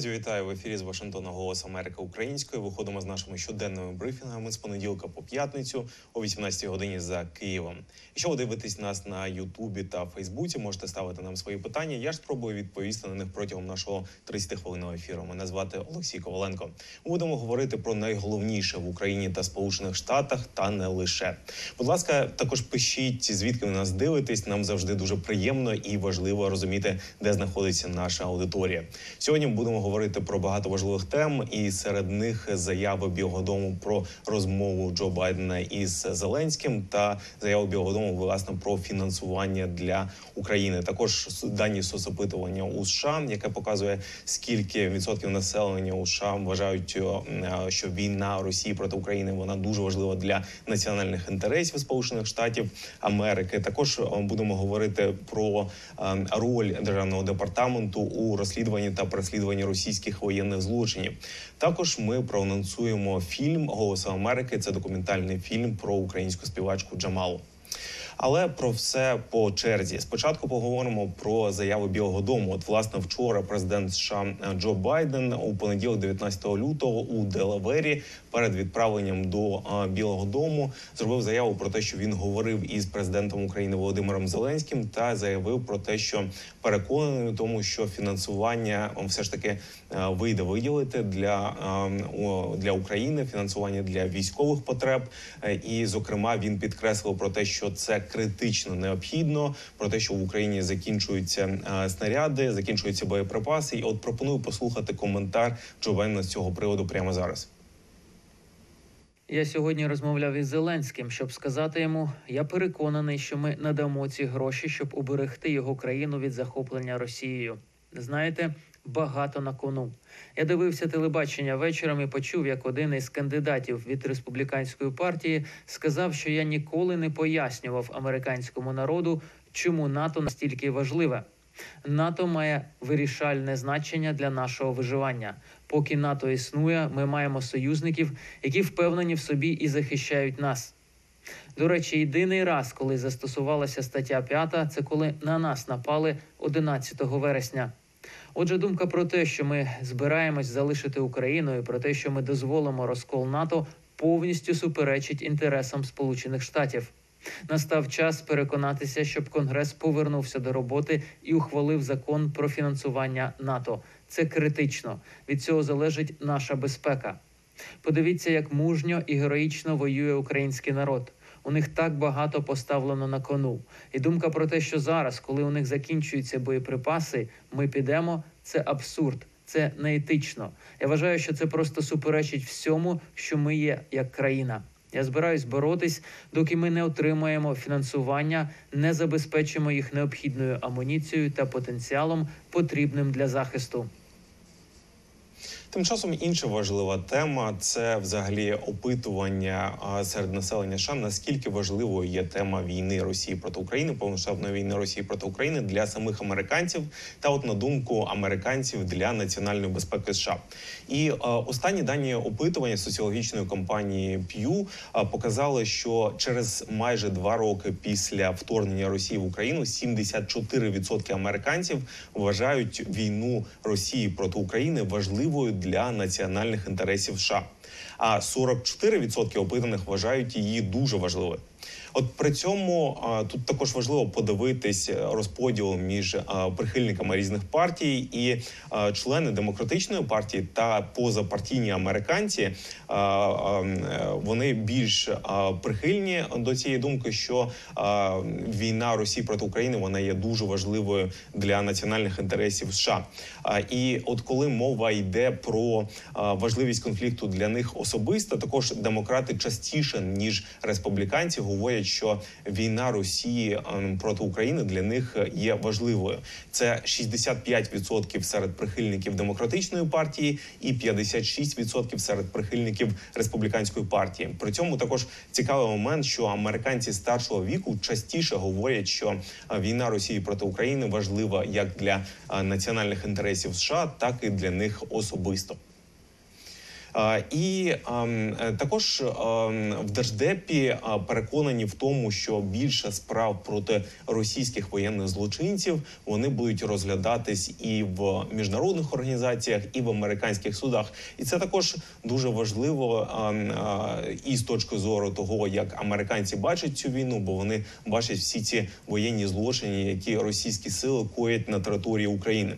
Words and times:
Друзі, 0.00 0.18
вітаю 0.18 0.46
в 0.46 0.50
ефірі 0.50 0.76
з 0.76 0.82
Вашингтона 0.82 1.30
Голос 1.30 1.64
Америки 1.64 1.94
Українською. 1.98 2.62
Виходимо 2.62 3.00
з 3.00 3.04
нашими 3.04 3.38
щоденними 3.38 3.92
брифінгами 3.92 4.52
з 4.52 4.56
понеділка 4.56 5.08
по 5.08 5.22
п'ятницю 5.22 5.88
о 6.12 6.22
18 6.22 6.68
годині 6.68 7.00
за 7.00 7.24
Києвом. 7.24 7.76
Якщо 8.08 8.28
ви 8.28 8.36
дивитесь 8.36 8.78
нас 8.78 9.06
на 9.06 9.26
Ютубі 9.26 9.84
та 9.84 10.06
Фейсбуці, 10.06 10.58
можете 10.58 10.88
ставити 10.88 11.22
нам 11.22 11.36
свої 11.36 11.58
питання. 11.58 11.96
Я 11.96 12.12
ж 12.12 12.18
спробую 12.18 12.56
відповісти 12.56 13.08
на 13.08 13.14
них 13.14 13.26
протягом 13.32 13.66
нашого 13.66 14.06
30 14.24 14.60
хвилинного 14.60 14.92
ефіру. 14.92 15.24
Мене 15.28 15.46
звати 15.46 15.78
Олексій 15.92 16.18
Коваленко. 16.18 16.70
Будемо 17.04 17.36
говорити 17.36 17.76
про 17.76 17.94
найголовніше 17.94 18.78
в 18.78 18.88
Україні 18.88 19.30
та 19.30 19.42
Сполучених 19.42 19.96
Штатах, 19.96 20.46
та 20.54 20.70
не 20.70 20.86
лише. 20.86 21.36
Будь 21.78 21.86
ласка, 21.86 22.28
також 22.36 22.60
пишіть 22.60 23.32
звідки 23.32 23.66
ви 23.66 23.72
нас 23.72 23.90
дивитесь. 23.90 24.46
Нам 24.46 24.64
завжди 24.64 24.94
дуже 24.94 25.16
приємно 25.16 25.74
і 25.74 25.96
важливо 25.96 26.50
розуміти, 26.50 27.00
де 27.20 27.32
знаходиться 27.32 27.88
наша 27.88 28.24
аудиторія. 28.24 28.84
Сьогодні 29.18 29.46
будемо 29.46 29.76
говорити 29.76 29.89
про 30.26 30.38
багато 30.38 30.68
важливих 30.68 31.04
тем, 31.04 31.44
і 31.50 31.70
серед 31.70 32.10
них 32.10 32.48
заяви 32.52 33.08
Білого 33.08 33.42
Дому 33.42 33.76
про 33.82 34.04
розмову 34.26 34.90
Джо 34.90 35.08
Байдена 35.08 35.58
із 35.58 36.06
Зеленським 36.10 36.82
та 36.82 37.20
заяви 37.40 37.66
Білого 37.66 37.92
Дому 37.92 38.16
власне 38.16 38.54
про 38.62 38.78
фінансування 38.78 39.66
для 39.66 40.10
України. 40.34 40.82
Також 40.82 41.28
дані 41.44 41.82
соцопитування 41.82 42.64
у 42.64 42.84
США, 42.84 43.22
яке 43.28 43.48
показує 43.48 43.98
скільки 44.24 44.88
відсотків 44.88 45.30
населення 45.30 45.92
у 45.92 46.06
США 46.06 46.34
вважають, 46.34 46.98
е, 47.00 47.70
що 47.70 47.88
війна 47.88 48.42
Росії 48.42 48.74
проти 48.74 48.96
України 48.96 49.32
вона 49.32 49.56
дуже 49.56 49.82
важлива 49.82 50.14
для 50.14 50.44
національних 50.66 51.28
інтересів 51.30 51.80
Сполучених 51.80 52.26
Штатів 52.26 52.70
Америки. 53.00 53.60
Також 53.60 53.98
е, 53.98 54.02
будемо 54.20 54.56
говорити 54.56 55.14
про 55.30 55.70
е, 55.98 56.26
роль 56.30 56.72
державного 56.82 57.22
департаменту 57.22 58.00
у 58.00 58.36
розслідуванні 58.36 58.90
та 58.90 59.04
переслідуванні 59.04 59.64
російських 59.70 60.22
воєнних 60.22 60.60
злочинів. 60.60 61.12
Також 61.58 61.98
ми 61.98 62.22
проанонсуємо 62.22 63.20
фільм 63.20 63.68
«Голос 63.68 64.06
Америки. 64.06 64.58
Це 64.58 64.72
документальний 64.72 65.38
фільм 65.38 65.76
про 65.76 65.94
українську 65.94 66.46
співачку 66.46 66.96
Джамалу. 66.96 67.40
Але 68.16 68.48
про 68.48 68.70
все 68.70 69.20
по 69.30 69.50
черзі. 69.50 70.00
Спочатку 70.00 70.48
поговоримо 70.48 71.12
про 71.22 71.52
заяву 71.52 71.86
Білого 71.86 72.20
Дому. 72.20 72.52
От 72.52 72.68
власне 72.68 73.00
вчора 73.00 73.42
президент 73.42 73.94
США 73.94 74.34
Джо 74.58 74.74
Байден 74.74 75.32
у 75.32 75.56
понеділок, 75.56 75.98
19 75.98 76.46
лютого, 76.46 77.00
у 77.00 77.24
Делавері 77.24 78.02
перед 78.30 78.54
відправленням 78.54 79.24
до 79.24 79.62
Білого 79.88 80.24
Дому 80.24 80.72
зробив 80.96 81.22
заяву 81.22 81.54
про 81.54 81.70
те, 81.70 81.82
що 81.82 81.96
він 81.96 82.12
говорив 82.12 82.74
із 82.74 82.86
президентом 82.86 83.44
України 83.44 83.76
Володимиром 83.76 84.28
Зеленським, 84.28 84.88
та 84.88 85.16
заявив 85.16 85.66
про 85.66 85.78
те, 85.78 85.98
що 85.98 86.24
переконаний 86.60 87.32
у 87.32 87.36
тому, 87.36 87.62
що 87.62 87.86
фінансування 87.86 88.90
все 89.06 89.22
ж 89.22 89.32
таки 89.32 89.58
вийде 90.08 90.42
виділити 90.42 91.02
для, 91.02 91.54
для 92.58 92.72
України 92.72 93.26
фінансування 93.26 93.82
для 93.82 94.06
військових 94.06 94.64
потреб. 94.64 95.02
І, 95.62 95.86
зокрема, 95.86 96.36
він 96.36 96.58
підкреслив 96.58 97.18
про 97.18 97.30
те, 97.30 97.44
що 97.44 97.70
це 97.70 98.00
критично 98.00 98.74
необхідно, 98.74 99.54
про 99.76 99.88
те, 99.88 100.00
що 100.00 100.14
в 100.14 100.22
Україні 100.22 100.62
закінчуються 100.62 101.58
снаряди, 101.88 102.52
закінчуються 102.52 103.06
боєприпаси. 103.06 103.76
І 103.76 103.82
от 103.82 104.00
пропоную 104.00 104.38
послухати 104.38 104.94
коментар 104.94 105.56
Джо 105.82 105.92
Байдена 105.92 106.22
з 106.22 106.28
цього 106.28 106.52
приводу 106.52 106.86
прямо 106.86 107.12
зараз. 107.12 107.48
Я 109.32 109.44
сьогодні 109.44 109.86
розмовляв 109.86 110.34
із 110.34 110.46
Зеленським, 110.46 111.10
щоб 111.10 111.32
сказати 111.32 111.80
йому: 111.80 112.10
я 112.28 112.44
переконаний, 112.44 113.18
що 113.18 113.36
ми 113.36 113.56
надамо 113.60 114.08
ці 114.08 114.24
гроші, 114.24 114.68
щоб 114.68 114.90
уберегти 114.92 115.50
його 115.50 115.76
країну 115.76 116.18
від 116.18 116.32
захоплення 116.32 116.98
Росією. 116.98 117.58
Знаєте, 117.92 118.54
багато 118.84 119.40
на 119.40 119.54
кону. 119.54 119.92
Я 120.36 120.44
дивився 120.44 120.86
телебачення 120.86 121.56
вечором 121.56 122.00
і 122.00 122.06
почув, 122.06 122.46
як 122.46 122.66
один 122.66 122.94
із 122.94 123.08
кандидатів 123.08 123.86
від 123.86 124.06
республіканської 124.06 124.90
партії 124.90 125.44
сказав, 125.66 126.14
що 126.14 126.30
я 126.30 126.42
ніколи 126.42 126.96
не 126.96 127.10
пояснював 127.10 127.90
американському 127.94 128.72
народу, 128.72 129.22
чому 129.52 129.88
НАТО 129.88 130.20
настільки 130.20 130.70
важливе. 130.70 131.24
НАТО 131.86 132.26
має 132.26 132.68
вирішальне 132.80 133.56
значення 133.56 134.12
для 134.12 134.30
нашого 134.30 134.72
виживання. 134.72 135.34
Поки 135.70 135.96
НАТО 135.96 136.30
існує, 136.30 136.88
ми 136.94 137.06
маємо 137.06 137.42
союзників, 137.42 138.12
які 138.42 138.60
впевнені 138.60 139.14
в 139.14 139.20
собі 139.20 139.48
і 139.48 139.68
захищають 139.68 140.40
нас. 140.40 140.74
До 141.56 141.68
речі, 141.68 141.98
єдиний 141.98 142.44
раз, 142.44 142.72
коли 142.72 142.98
застосувалася 142.98 143.82
стаття 143.82 144.22
5, 144.22 144.72
це 144.72 144.82
коли 144.82 145.14
на 145.22 145.38
нас 145.38 145.68
напали 145.68 146.16
11 146.38 147.00
вересня. 147.00 147.72
Отже, 148.34 148.58
думка 148.58 148.86
про 148.86 149.04
те, 149.04 149.26
що 149.26 149.44
ми 149.44 149.70
збираємось 149.82 150.46
залишити 150.46 151.00
Україну, 151.00 151.58
і 151.58 151.62
про 151.62 151.78
те, 151.78 151.94
що 151.94 152.10
ми 152.10 152.22
дозволимо 152.22 152.86
розкол 152.86 153.28
НАТО, 153.28 153.66
повністю 153.96 154.54
суперечить 154.54 155.22
інтересам 155.22 155.84
Сполучених 155.84 156.42
Штатів. 156.42 156.92
Настав 157.48 157.88
час 157.88 158.20
переконатися, 158.20 159.04
щоб 159.04 159.28
Конгрес 159.28 159.72
повернувся 159.72 160.38
до 160.38 160.52
роботи 160.52 161.02
і 161.22 161.34
ухвалив 161.34 161.82
закон 161.82 162.32
про 162.32 162.48
фінансування 162.48 163.32
НАТО. 163.38 163.82
Це 164.10 164.24
критично. 164.24 165.00
Від 165.28 165.42
цього 165.42 165.62
залежить 165.62 166.14
наша 166.20 166.54
безпека. 166.54 167.18
Подивіться, 167.82 168.30
як 168.30 168.52
мужньо 168.52 169.02
і 169.06 169.14
героїчно 169.14 169.76
воює 169.76 170.14
український 170.14 170.72
народ. 170.72 171.12
У 171.42 171.50
них 171.50 171.68
так 171.68 171.98
багато 171.98 172.42
поставлено 172.42 173.08
на 173.08 173.20
кону. 173.20 173.60
І 173.92 174.00
думка 174.00 174.30
про 174.30 174.46
те, 174.46 174.60
що 174.60 174.78
зараз, 174.78 175.20
коли 175.20 175.42
у 175.42 175.50
них 175.50 175.66
закінчуються 175.66 176.38
боєприпаси, 176.38 177.28
ми 177.52 177.68
підемо. 177.68 178.24
Це 178.42 178.62
абсурд, 178.66 179.26
це 179.44 179.72
неетично. 179.78 180.50
Я 180.80 180.86
вважаю, 180.86 181.18
що 181.18 181.34
це 181.34 181.46
просто 181.46 181.82
суперечить 181.82 182.44
всьому, 182.44 183.00
що 183.14 183.38
ми 183.38 183.56
є 183.56 183.80
як 183.90 184.12
країна. 184.12 184.62
Я 184.92 185.04
збираюсь 185.04 185.44
боротись, 185.44 186.02
доки 186.32 186.56
ми 186.56 186.70
не 186.70 186.82
отримаємо 186.82 187.54
фінансування, 187.54 188.50
не 188.72 188.94
забезпечимо 188.94 189.70
їх 189.70 189.94
необхідною 189.94 190.58
амуніцією 190.60 191.30
та 191.30 191.46
потенціалом, 191.46 192.28
потрібним 192.50 193.12
для 193.12 193.28
захисту. 193.28 193.86
Тим 195.72 195.84
часом 195.84 196.14
інша 196.20 196.46
важлива 196.46 196.98
тема 196.98 197.56
це 197.60 197.96
взагалі 197.96 198.52
опитування 198.52 199.72
серед 200.04 200.32
населення 200.34 200.78
США, 200.78 200.94
наскільки 200.94 201.50
важливою 201.50 202.10
є 202.10 202.24
тема 202.24 202.62
війни 202.62 203.02
Росії 203.02 203.36
проти 203.36 203.60
України, 203.60 203.92
повномасштабної 203.92 204.54
війни 204.54 204.74
Росії 204.74 205.04
проти 205.04 205.26
України 205.26 205.60
для 205.60 205.86
самих 205.86 206.22
американців, 206.22 206.82
та 207.20 207.28
от 207.28 207.46
на 207.46 207.54
думку 207.54 208.00
американців 208.00 208.84
для 208.84 209.12
національної 209.12 209.72
безпеки 209.72 210.14
США. 210.14 210.36
І 210.88 211.10
останні 211.20 211.82
дані 211.82 212.14
опитування 212.14 212.76
соціологічної 212.76 213.46
компанії 213.46 214.18
Pew 214.18 214.66
показали, 215.10 215.64
що 215.64 216.14
через 216.16 216.64
майже 216.70 217.08
два 217.08 217.36
роки 217.36 217.72
після 217.72 218.30
вторгнення 218.30 218.88
Росії 218.88 219.18
в 219.18 219.24
Україну 219.24 219.60
74% 219.60 221.14
американців 221.14 221.78
вважають 222.14 222.86
війну 222.88 223.44
Росії 223.62 224.08
проти 224.08 224.38
України 224.38 224.82
важливою 224.82 225.59
для 225.60 225.92
національних 225.92 226.66
інтересів 226.68 227.20
США. 227.20 227.42
А 227.98 228.16
44% 228.18 229.38
опитаних 229.40 229.80
вважають 229.86 230.36
її 230.36 230.60
дуже 230.60 230.96
важливою. 230.96 231.40
От 231.92 232.04
при 232.16 232.30
цьому 232.30 233.00
тут 233.28 233.46
також 233.46 233.74
важливо 233.74 234.06
подивитись 234.06 234.90
розподіл 235.10 235.74
між 235.74 236.16
прихильниками 236.56 237.16
різних 237.16 237.44
партій 237.44 237.98
і 237.98 238.42
члени 238.92 239.30
демократичної 239.30 240.02
партії 240.02 240.48
та 240.54 240.82
позапартійні 240.82 241.70
американці. 241.70 242.50
Вони 244.14 244.52
більш 244.52 245.08
прихильні 245.62 246.24
до 246.36 246.56
цієї 246.56 246.80
думки, 246.80 247.12
що 247.12 247.50
війна 248.48 248.96
Росії 248.96 249.26
проти 249.26 249.44
України 249.44 249.76
вона 249.76 250.00
є 250.00 250.14
дуже 250.14 250.44
важливою 250.44 251.12
для 251.34 251.62
національних 251.62 252.18
інтересів 252.18 252.74
США. 252.74 253.04
І 253.70 254.00
от 254.06 254.20
коли 254.20 254.48
мова 254.48 254.90
йде 254.90 255.30
про 255.30 255.88
важливість 256.14 256.82
конфлікту 256.82 257.26
для 257.26 257.48
них 257.48 257.76
особисто, 257.76 258.36
також 258.36 258.72
демократи 258.72 259.38
частіше 259.38 260.00
ніж 260.00 260.44
республіканці 260.62 261.40
говорять, 261.40 261.79
що 261.84 262.20
війна 262.46 262.90
Росії 262.90 263.60
ем, 263.74 263.98
проти 263.98 264.24
України 264.24 264.64
для 264.64 264.82
них 264.82 265.16
є 265.34 265.54
важливою. 265.54 266.18
Це 266.50 266.82
65% 266.84 268.22
серед 268.22 268.56
прихильників 268.56 269.14
демократичної 269.14 269.86
партії 269.86 270.38
і 270.60 270.72
56% 270.72 271.98
серед 271.98 272.32
прихильників 272.32 272.88
республіканської 273.14 273.86
партії. 273.86 274.28
При 274.38 274.52
цьому 274.52 274.76
також 274.76 275.06
цікавий 275.30 275.68
момент, 275.68 276.04
що 276.04 276.24
американці 276.24 276.92
старшого 276.92 277.44
віку 277.44 277.78
частіше 277.80 278.36
говорять, 278.36 278.88
що 278.88 279.20
війна 279.58 279.90
Росії 279.90 280.20
проти 280.20 280.44
України 280.44 280.86
важлива 280.86 281.44
як 281.44 281.68
для 281.78 282.06
національних 282.42 283.04
інтересів 283.04 283.54
США, 283.54 283.92
так 283.98 284.14
і 284.22 284.30
для 284.30 284.50
них 284.50 284.82
особисто. 284.90 285.56
І 287.30 287.74
ем, 287.88 288.36
е, 288.40 288.52
також 288.52 289.00
ем, 289.00 289.74
в 289.84 289.90
держдепі 289.90 290.76
переконані 291.06 291.64
в 291.64 291.74
тому, 291.74 292.10
що 292.10 292.40
більше 292.40 292.92
справ 292.92 293.42
проти 293.44 293.84
російських 294.06 294.72
воєнних 294.72 295.08
злочинців 295.08 295.82
вони 296.06 296.28
будуть 296.28 296.62
розглядатись 296.62 297.50
і 297.60 297.82
в 297.82 298.24
міжнародних 298.32 298.92
організаціях, 298.92 299.62
і 299.72 299.80
в 299.80 299.90
американських 299.90 300.56
судах. 300.56 300.92
І 301.18 301.24
це 301.24 301.38
також 301.38 301.76
дуже 302.04 302.28
важливо 302.28 303.08
ем, 303.28 303.52
і 304.24 304.36
з 304.36 304.42
точки 304.42 304.78
зору 304.78 305.10
того, 305.10 305.48
як 305.48 305.80
американці 305.80 306.36
бачать 306.36 306.78
цю 306.78 306.88
війну, 306.88 307.18
бо 307.18 307.32
вони 307.32 307.64
бачать 307.86 308.18
всі 308.18 308.40
ці 308.40 308.68
воєнні 308.86 309.26
злочини, 309.26 309.82
які 309.82 310.16
російські 310.16 310.70
сили 310.70 311.08
коять 311.16 311.48
на 311.48 311.60
території 311.60 312.06
України. 312.06 312.56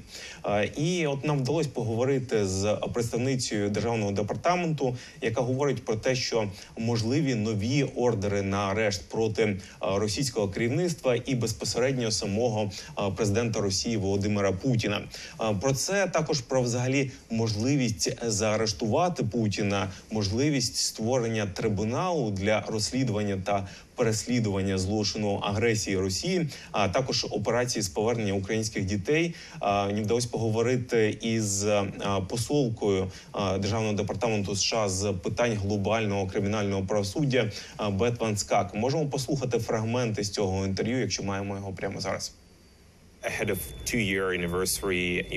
І 0.76 1.06
от 1.06 1.24
нам 1.24 1.38
вдалося 1.38 1.68
поговорити 1.74 2.46
з 2.46 2.76
представницею 2.94 3.70
державного 3.70 4.12
департаменту, 4.22 4.96
яка 5.20 5.40
говорить 5.40 5.84
про 5.84 5.96
те, 5.96 6.14
що 6.14 6.48
можливі 6.78 7.34
нові 7.34 7.82
ордери 7.82 8.42
на 8.42 8.56
арешт 8.56 9.02
проти 9.08 9.60
російського 9.80 10.48
керівництва 10.48 11.16
і 11.26 11.34
безпосередньо 11.34 12.10
самого 12.10 12.70
президента 13.16 13.60
Росії 13.60 13.96
Володимира 13.96 14.52
Путіна. 14.52 15.00
Про 15.60 15.72
це 15.72 16.06
також 16.06 16.40
про 16.40 16.62
взагалі 16.62 17.10
можливість 17.30 18.16
заарештувати 18.26 19.24
Путіна, 19.24 19.88
можливість 20.10 20.76
створення 20.76 21.46
трибуналу 21.46 22.30
для 22.30 22.60
розслідування 22.60 23.42
та 23.44 23.68
переслідування 23.96 24.78
злочину 24.78 25.34
агресії 25.42 25.96
Росії, 25.96 26.48
а 26.72 26.88
також 26.88 27.26
операції 27.30 27.82
з 27.82 27.88
повернення 27.88 28.32
українських 28.32 28.84
дітей. 28.84 29.34
Мені 29.62 30.00
вдалося 30.00 30.28
поговорити 30.28 31.18
із 31.22 31.66
посолкою 32.28 33.10
державного 33.58 33.94
департаменту 33.94 34.56
США 34.56 34.88
з 34.88 35.12
питань 35.12 35.58
глобального 35.62 36.26
кримінального 36.26 36.82
правосуддя 36.82 37.50
Бет 37.90 38.20
Скак. 38.36 38.74
Можемо 38.74 39.06
послухати 39.06 39.58
фрагменти 39.58 40.24
з 40.24 40.30
цього 40.30 40.66
інтерв'ю, 40.66 41.00
якщо 41.00 41.22
маємо 41.22 41.56
його 41.56 41.72
прямо 41.72 42.00
зараз. 42.00 42.32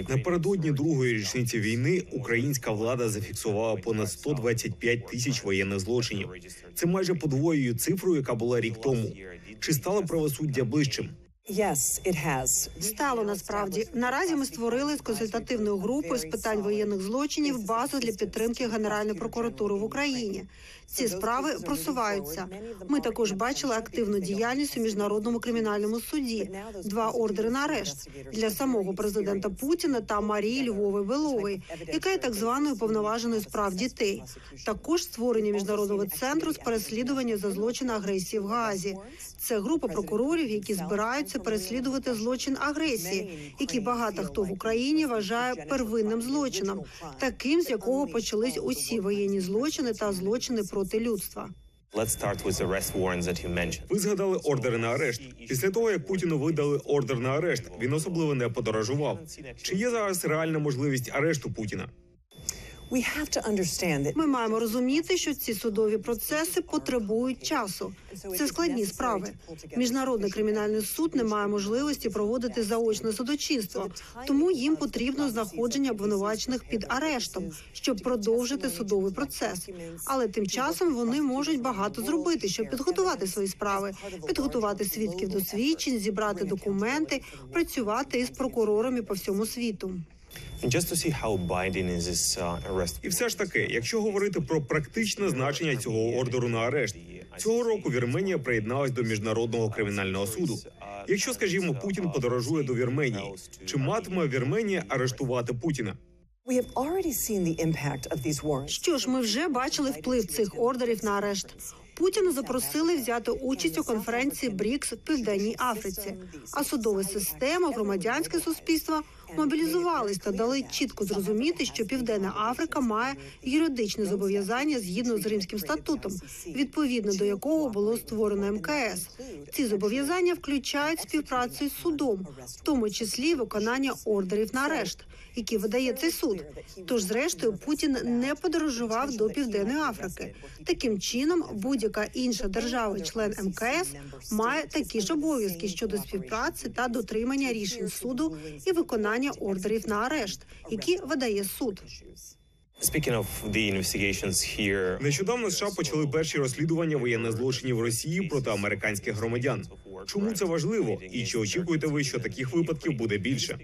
Напередодні 0.09 0.71
другої 0.71 1.13
річниці 1.13 1.59
війни 1.59 2.03
українська 2.11 2.71
влада 2.71 3.09
зафіксувала 3.09 3.75
понад 3.75 4.11
125 4.11 5.07
тисяч 5.07 5.43
воєнних 5.43 5.79
злочинів. 5.79 6.29
Це 6.73 6.85
майже 6.85 7.13
подвоює 7.15 7.73
цифру, 7.73 8.15
яка 8.15 8.35
була 8.35 8.61
рік 8.61 8.81
тому. 8.81 9.11
Чи 9.59 9.73
стало 9.73 10.03
правосуддя 10.05 10.63
ближчим? 10.63 11.09
Yes, 11.49 12.01
it 12.05 12.15
has. 12.15 12.69
Стало 12.81 13.23
насправді 13.23 13.87
наразі. 13.93 14.35
Ми 14.35 14.45
створили 14.45 14.95
з 14.95 15.01
консультативною 15.01 15.77
групою 15.77 16.19
з 16.19 16.25
питань 16.25 16.61
воєнних 16.61 17.01
злочинів 17.01 17.65
базу 17.65 17.99
для 17.99 18.11
підтримки 18.11 18.67
Генеральної 18.67 19.19
прокуратури 19.19 19.75
в 19.75 19.83
Україні. 19.83 20.45
Ці 20.87 21.07
справи 21.07 21.53
просуваються. 21.65 22.47
Ми 22.87 22.99
також 22.99 23.31
бачили 23.31 23.75
активну 23.75 24.19
діяльність 24.19 24.77
у 24.77 24.81
міжнародному 24.81 25.39
кримінальному 25.39 25.99
суді. 25.99 26.49
Два 26.83 27.09
ордери 27.09 27.49
на 27.49 27.59
арешт 27.59 28.09
для 28.33 28.49
самого 28.49 28.93
президента 28.93 29.49
Путіна 29.49 30.01
та 30.01 30.21
Марії 30.21 30.69
Львови 30.69 31.03
Белової, 31.03 31.61
яка 31.87 32.09
є 32.09 32.17
так 32.17 32.33
званою 32.33 32.77
повноваженою 32.77 33.41
з 33.41 33.45
прав 33.45 33.75
дітей. 33.75 34.23
Також 34.65 35.03
створення 35.03 35.51
міжнародного 35.51 36.05
центру 36.05 36.53
з 36.53 36.57
переслідування 36.57 37.37
за 37.37 37.51
злочин 37.51 37.89
агресії 37.89 38.39
в 38.39 38.45
Гаазі. 38.47 38.97
Це 39.45 39.59
група 39.59 39.87
прокурорів, 39.87 40.49
які 40.49 40.73
збираються 40.73 41.39
переслідувати 41.39 42.13
злочин 42.13 42.57
агресії, 42.59 43.53
який 43.59 43.79
багато 43.79 44.23
хто 44.23 44.43
в 44.43 44.51
Україні 44.51 45.05
вважає 45.05 45.55
первинним 45.69 46.21
злочином, 46.21 46.81
таким 47.19 47.61
з 47.61 47.69
якого 47.69 48.07
почались 48.07 48.57
усі 48.63 48.99
воєнні 48.99 49.39
злочини 49.41 49.93
та 49.93 50.13
злочини 50.13 50.63
проти 50.63 50.99
людства. 50.99 51.49
Ви 53.89 53.99
згадали 53.99 54.37
ордери 54.43 54.77
на 54.77 54.87
арешт. 54.87 55.21
Після 55.47 55.69
того 55.69 55.91
як 55.91 56.05
Путіну 56.05 56.39
видали 56.39 56.77
ордер 56.85 57.19
на 57.19 57.29
арешт, 57.29 57.63
він 57.81 57.93
особливо 57.93 58.35
не 58.35 58.49
подорожував. 58.49 59.19
Чи 59.61 59.75
є 59.75 59.89
зараз 59.89 60.25
реальна 60.25 60.59
можливість 60.59 61.09
арешту 61.13 61.51
Путіна? 61.53 61.89
Ми 64.15 64.25
маємо 64.27 64.59
розуміти, 64.59 65.17
що 65.17 65.33
ці 65.33 65.53
судові 65.53 65.97
процеси 65.97 66.61
потребують 66.61 67.43
часу. 67.43 67.93
Це 68.37 68.47
складні 68.47 68.85
справи. 68.85 69.33
Міжнародний 69.77 70.31
кримінальний 70.31 70.81
суд 70.81 71.15
не 71.15 71.23
має 71.23 71.47
можливості 71.47 72.09
проводити 72.09 72.63
заочне 72.63 73.11
судочинство, 73.13 73.89
тому 74.27 74.51
їм 74.51 74.75
потрібно 74.75 75.29
знаходження 75.29 75.91
обвинувачених 75.91 76.63
під 76.69 76.85
арештом, 76.89 77.51
щоб 77.73 77.97
продовжити 77.97 78.69
судовий 78.69 79.13
процес. 79.13 79.69
Але 80.05 80.27
тим 80.27 80.47
часом 80.47 80.93
вони 80.93 81.21
можуть 81.21 81.61
багато 81.61 82.01
зробити, 82.01 82.47
щоб 82.47 82.69
підготувати 82.69 83.27
свої 83.27 83.47
справи, 83.47 83.91
підготувати 84.27 84.85
свідків 84.85 85.29
до 85.29 85.41
свідчень, 85.41 85.99
зібрати 85.99 86.45
документи, 86.45 87.21
працювати 87.53 88.19
із 88.19 88.29
прокурорами 88.29 89.01
по 89.01 89.13
всьому 89.13 89.45
світу. 89.45 89.91
And 90.63 90.71
just 90.71 90.89
to 90.89 90.95
see 90.95 91.11
how 91.23 91.37
binding 91.37 91.89
is 91.89 92.07
this 92.07 92.37
uh, 92.37 92.73
arrest. 92.73 92.95
І 93.01 93.07
все 93.07 93.29
ж 93.29 93.37
таки, 93.37 93.67
якщо 93.71 94.01
говорити 94.01 94.41
про 94.41 94.61
практичне 94.61 95.29
значення 95.29 95.75
цього 95.75 95.99
ордеру 95.99 96.49
на 96.49 96.59
арешт, 96.59 96.95
цього 97.37 97.63
року 97.63 97.89
Вірменія 97.89 98.37
приєдналась 98.37 98.91
до 98.91 99.03
міжнародного 99.03 99.69
кримінального 99.69 100.27
суду. 100.27 100.59
Якщо, 101.07 101.33
скажімо, 101.33 101.73
Путін 101.73 102.11
подорожує 102.11 102.63
до 102.63 102.73
Вірменії, 102.75 103.35
чи 103.65 103.77
матиме 103.77 104.27
Вірменія 104.27 104.83
арештувати 104.87 105.53
Путіна? 105.53 105.97
we 106.45 106.55
have 106.55 106.71
already 106.75 107.11
seen 107.11 107.43
the 107.43 107.55
impact 107.67 108.03
of 108.13 108.21
these 108.21 108.39
warrants. 108.43 108.67
Що 108.67 108.97
ж, 108.97 109.09
ми 109.09 109.21
вже 109.21 109.47
бачили 109.47 109.91
вплив 109.91 110.25
цих 110.25 110.59
ордерів 110.59 111.05
на 111.05 111.11
арешт. 111.11 111.47
Путіна 111.95 112.31
запросили 112.31 112.95
взяти 112.95 113.31
участь 113.31 113.77
у 113.77 113.83
конференції 113.83 114.49
БРІКС 114.49 114.91
в 114.91 114.97
Південній 114.97 115.55
Африці. 115.59 116.15
А 116.51 116.63
судова 116.63 117.03
система, 117.03 117.71
громадянське 117.71 118.39
суспільство 118.39 119.01
мобілізувались 119.37 120.17
та 120.17 120.31
дали 120.31 120.63
чітко 120.71 121.05
зрозуміти, 121.05 121.65
що 121.65 121.85
Південна 121.85 122.33
Африка 122.37 122.79
має 122.79 123.15
юридичне 123.43 124.05
зобов'язання 124.05 124.79
згідно 124.79 125.17
з 125.17 125.25
Римським 125.25 125.59
статутом, 125.59 126.11
відповідно 126.47 127.13
до 127.13 127.25
якого 127.25 127.69
було 127.69 127.97
створено 127.97 128.51
МКС. 128.51 129.09
Ці 129.53 129.65
зобов'язання 129.65 130.33
включають 130.33 130.99
співпрацю 130.99 131.69
з 131.69 131.81
судом, 131.81 132.27
в 132.47 132.61
тому 132.61 132.89
числі 132.89 133.35
виконання 133.35 133.93
ордерів 134.05 134.49
на 134.53 134.61
арешт, 134.61 134.99
які 135.35 135.57
видає 135.57 135.93
цей 135.93 136.11
суд. 136.11 136.45
Тож, 136.85 137.01
зрештою, 137.03 137.53
Путін 137.53 137.97
не 138.03 138.35
подорожував 138.35 139.17
до 139.17 139.29
Південної 139.29 139.79
Африки. 139.79 140.35
Таким 140.65 140.99
чином, 140.99 141.43
будь-яка 141.53 142.07
інша 142.13 142.47
держава-член 142.47 143.31
МКС 143.43 143.93
має 144.31 144.63
такі 144.67 145.01
ж 145.01 145.13
обов'язки 145.13 145.67
щодо 145.67 145.97
співпраці 145.97 146.69
та 146.69 146.87
дотримання 146.87 147.53
рішень 147.53 147.89
суду 147.89 148.37
і 148.65 148.71
виконання 148.71 149.31
ордерів 149.31 149.89
на 149.89 149.95
арешт, 149.95 150.41
які 150.71 150.97
видає 150.97 151.43
суд. 151.43 151.83
Speaking 152.81 153.15
of 153.17 153.25
the 153.51 153.71
investigations 153.73 154.37
here, 154.43 155.03
Нещодавно 155.03 155.51
США 155.51 155.67
почали 155.75 156.07
перші 156.07 156.37
розслідування 156.37 156.97
воєнних 156.97 157.31
злочинів 157.31 157.81
Росії 157.81 158.21
проти 158.21 158.49
американських 158.49 159.15
громадян. 159.15 159.65
Чому 160.05 160.33
це 160.33 160.45
важливо? 160.45 161.01
І 161.11 161.25
чи 161.25 161.37
очікуєте 161.37 161.87
ви, 161.87 162.03
що 162.03 162.19
таких 162.19 162.53
випадків 162.53 162.93
буде 162.93 163.17
більше? 163.17 163.59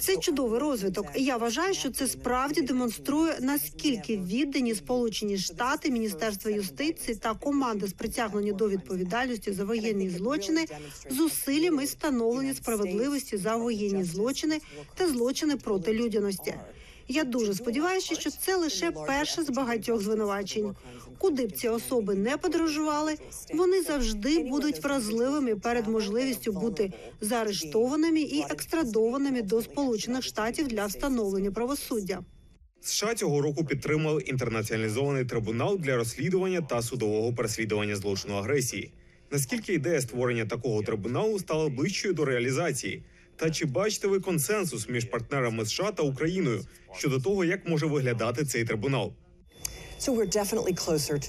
Це 0.00 0.16
чудовий 0.16 0.60
розвиток. 0.60 1.06
І 1.16 1.24
Я 1.24 1.36
вважаю, 1.36 1.74
що 1.74 1.90
це 1.90 2.06
справді 2.06 2.60
демонструє 2.62 3.34
наскільки 3.40 4.16
віддані 4.16 4.74
Сполучені 4.74 5.38
Штати, 5.38 5.90
Міністерство 5.90 6.50
юстиції 6.50 7.16
та 7.16 7.34
команди 7.34 7.86
з 7.86 7.92
притягнення 7.92 8.52
до 8.52 8.68
відповідальності 8.68 9.52
за 9.52 9.64
воєнні 9.64 10.10
злочини 10.10 10.64
зусиллями 11.10 11.84
встановлення 11.84 12.54
справедливості 12.54 13.36
за 13.36 13.56
воєнні 13.56 14.04
злочини 14.04 14.60
та 14.94 15.08
злочини 15.08 15.56
проти 15.56 15.92
людяності. 15.92 16.54
Я 17.08 17.24
дуже 17.24 17.54
сподіваюся, 17.54 18.14
що 18.14 18.30
це 18.30 18.56
лише 18.56 18.90
перше 18.90 19.42
з 19.42 19.50
багатьох 19.50 20.02
звинувачень. 20.02 20.74
Куди 21.18 21.46
б 21.46 21.52
ці 21.52 21.68
особи 21.68 22.14
не 22.14 22.36
подорожували, 22.36 23.14
вони 23.54 23.82
завжди 23.82 24.38
будуть 24.38 24.84
вразливими 24.84 25.56
перед 25.56 25.86
можливістю 25.88 26.52
бути 26.52 26.92
заарештованими 27.20 28.20
і 28.20 28.44
екстрадованими 28.50 29.42
до 29.42 29.62
Сполучених 29.62 30.22
Штатів 30.22 30.68
для 30.68 30.86
встановлення 30.86 31.50
правосуддя. 31.50 32.24
США 32.80 33.14
цього 33.14 33.40
року 33.40 33.64
підтримали 33.64 34.22
інтернаціоналізований 34.22 35.24
трибунал 35.24 35.78
для 35.78 35.96
розслідування 35.96 36.60
та 36.60 36.82
судового 36.82 37.32
переслідування 37.34 37.96
злочину 37.96 38.34
агресії. 38.34 38.92
Наскільки 39.30 39.74
ідея 39.74 40.00
створення 40.00 40.46
такого 40.46 40.82
трибуналу 40.82 41.38
стала 41.38 41.68
ближчою 41.68 42.14
до 42.14 42.24
реалізації? 42.24 43.02
Та 43.36 43.50
чи 43.50 43.66
бачите 43.66 44.08
ви 44.08 44.20
консенсус 44.20 44.88
між 44.88 45.04
партнерами 45.04 45.66
США 45.66 45.92
та 45.92 46.02
Україною 46.02 46.64
щодо 46.94 47.20
того, 47.20 47.44
як 47.44 47.68
може 47.68 47.86
виглядати 47.86 48.44
цей 48.44 48.64
трибунал? 48.64 49.12
So 49.12 49.18
we're 49.18 49.18
definitely 49.18 49.18
closer 49.18 49.91
to 49.91 49.91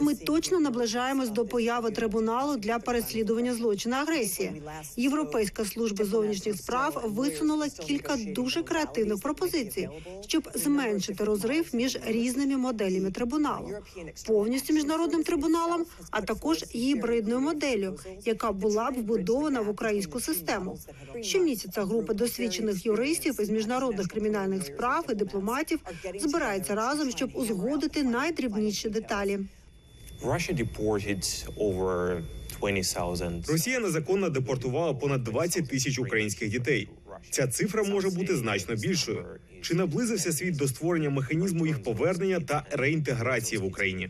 Ми 0.01 0.15
точно 0.15 0.59
наближаємось 0.59 1.29
до 1.29 1.45
появи 1.45 1.91
трибуналу 1.91 2.55
для 2.57 2.79
переслідування 2.79 3.53
злочину 3.53 3.95
агресії. 3.95 4.63
Європейська 4.97 5.65
служба 5.65 6.05
зовнішніх 6.05 6.57
справ 6.57 7.03
висунула 7.05 7.69
кілька 7.69 8.15
дуже 8.17 8.63
креативних 8.63 9.19
пропозицій, 9.21 9.89
щоб 10.27 10.49
зменшити 10.53 11.23
розрив 11.23 11.69
між 11.73 11.99
різними 12.05 12.57
моделями 12.57 13.11
трибуналу, 13.11 13.69
повністю 14.27 14.73
міжнародним 14.73 15.23
трибуналом, 15.23 15.85
а 16.11 16.21
також 16.21 16.63
гібридною 16.75 17.39
моделлю, 17.39 17.97
яка 18.25 18.51
була 18.51 18.91
б 18.91 18.93
вбудована 18.93 19.61
в 19.61 19.69
українську 19.69 20.19
систему. 20.19 20.77
Щомісяця 21.21 21.83
група 21.83 22.13
досвідчених 22.13 22.85
юристів 22.85 23.41
із 23.41 23.49
міжнародних 23.49 24.07
кримінальних 24.07 24.65
справ 24.65 25.05
і 25.09 25.13
дипломатів 25.13 25.79
збирається 26.19 26.75
разом, 26.75 27.11
щоб 27.11 27.29
узгодити 27.35 28.03
найдрібніші 28.03 28.62
деталі. 28.89 29.39
Russia 30.23 30.53
deported 30.53 31.47
over 31.57 32.23
20,000. 32.59 33.49
Росія 33.49 33.79
незаконно 33.79 34.29
депортувала 34.29 34.93
понад 34.93 35.23
20 35.23 35.69
тисяч 35.69 35.99
українських 35.99 36.49
дітей. 36.49 36.89
Ця 37.29 37.47
цифра 37.47 37.83
може 37.83 38.09
бути 38.09 38.35
значно 38.35 38.75
більшою. 38.75 39.25
Чи 39.61 39.73
наблизився 39.73 40.31
світ 40.31 40.55
до 40.55 40.67
створення 40.67 41.09
механізму 41.09 41.67
їх 41.67 41.83
повернення 41.83 42.39
та 42.39 42.65
реінтеграції 42.71 43.61
в 43.61 43.65
Україні? 43.65 44.09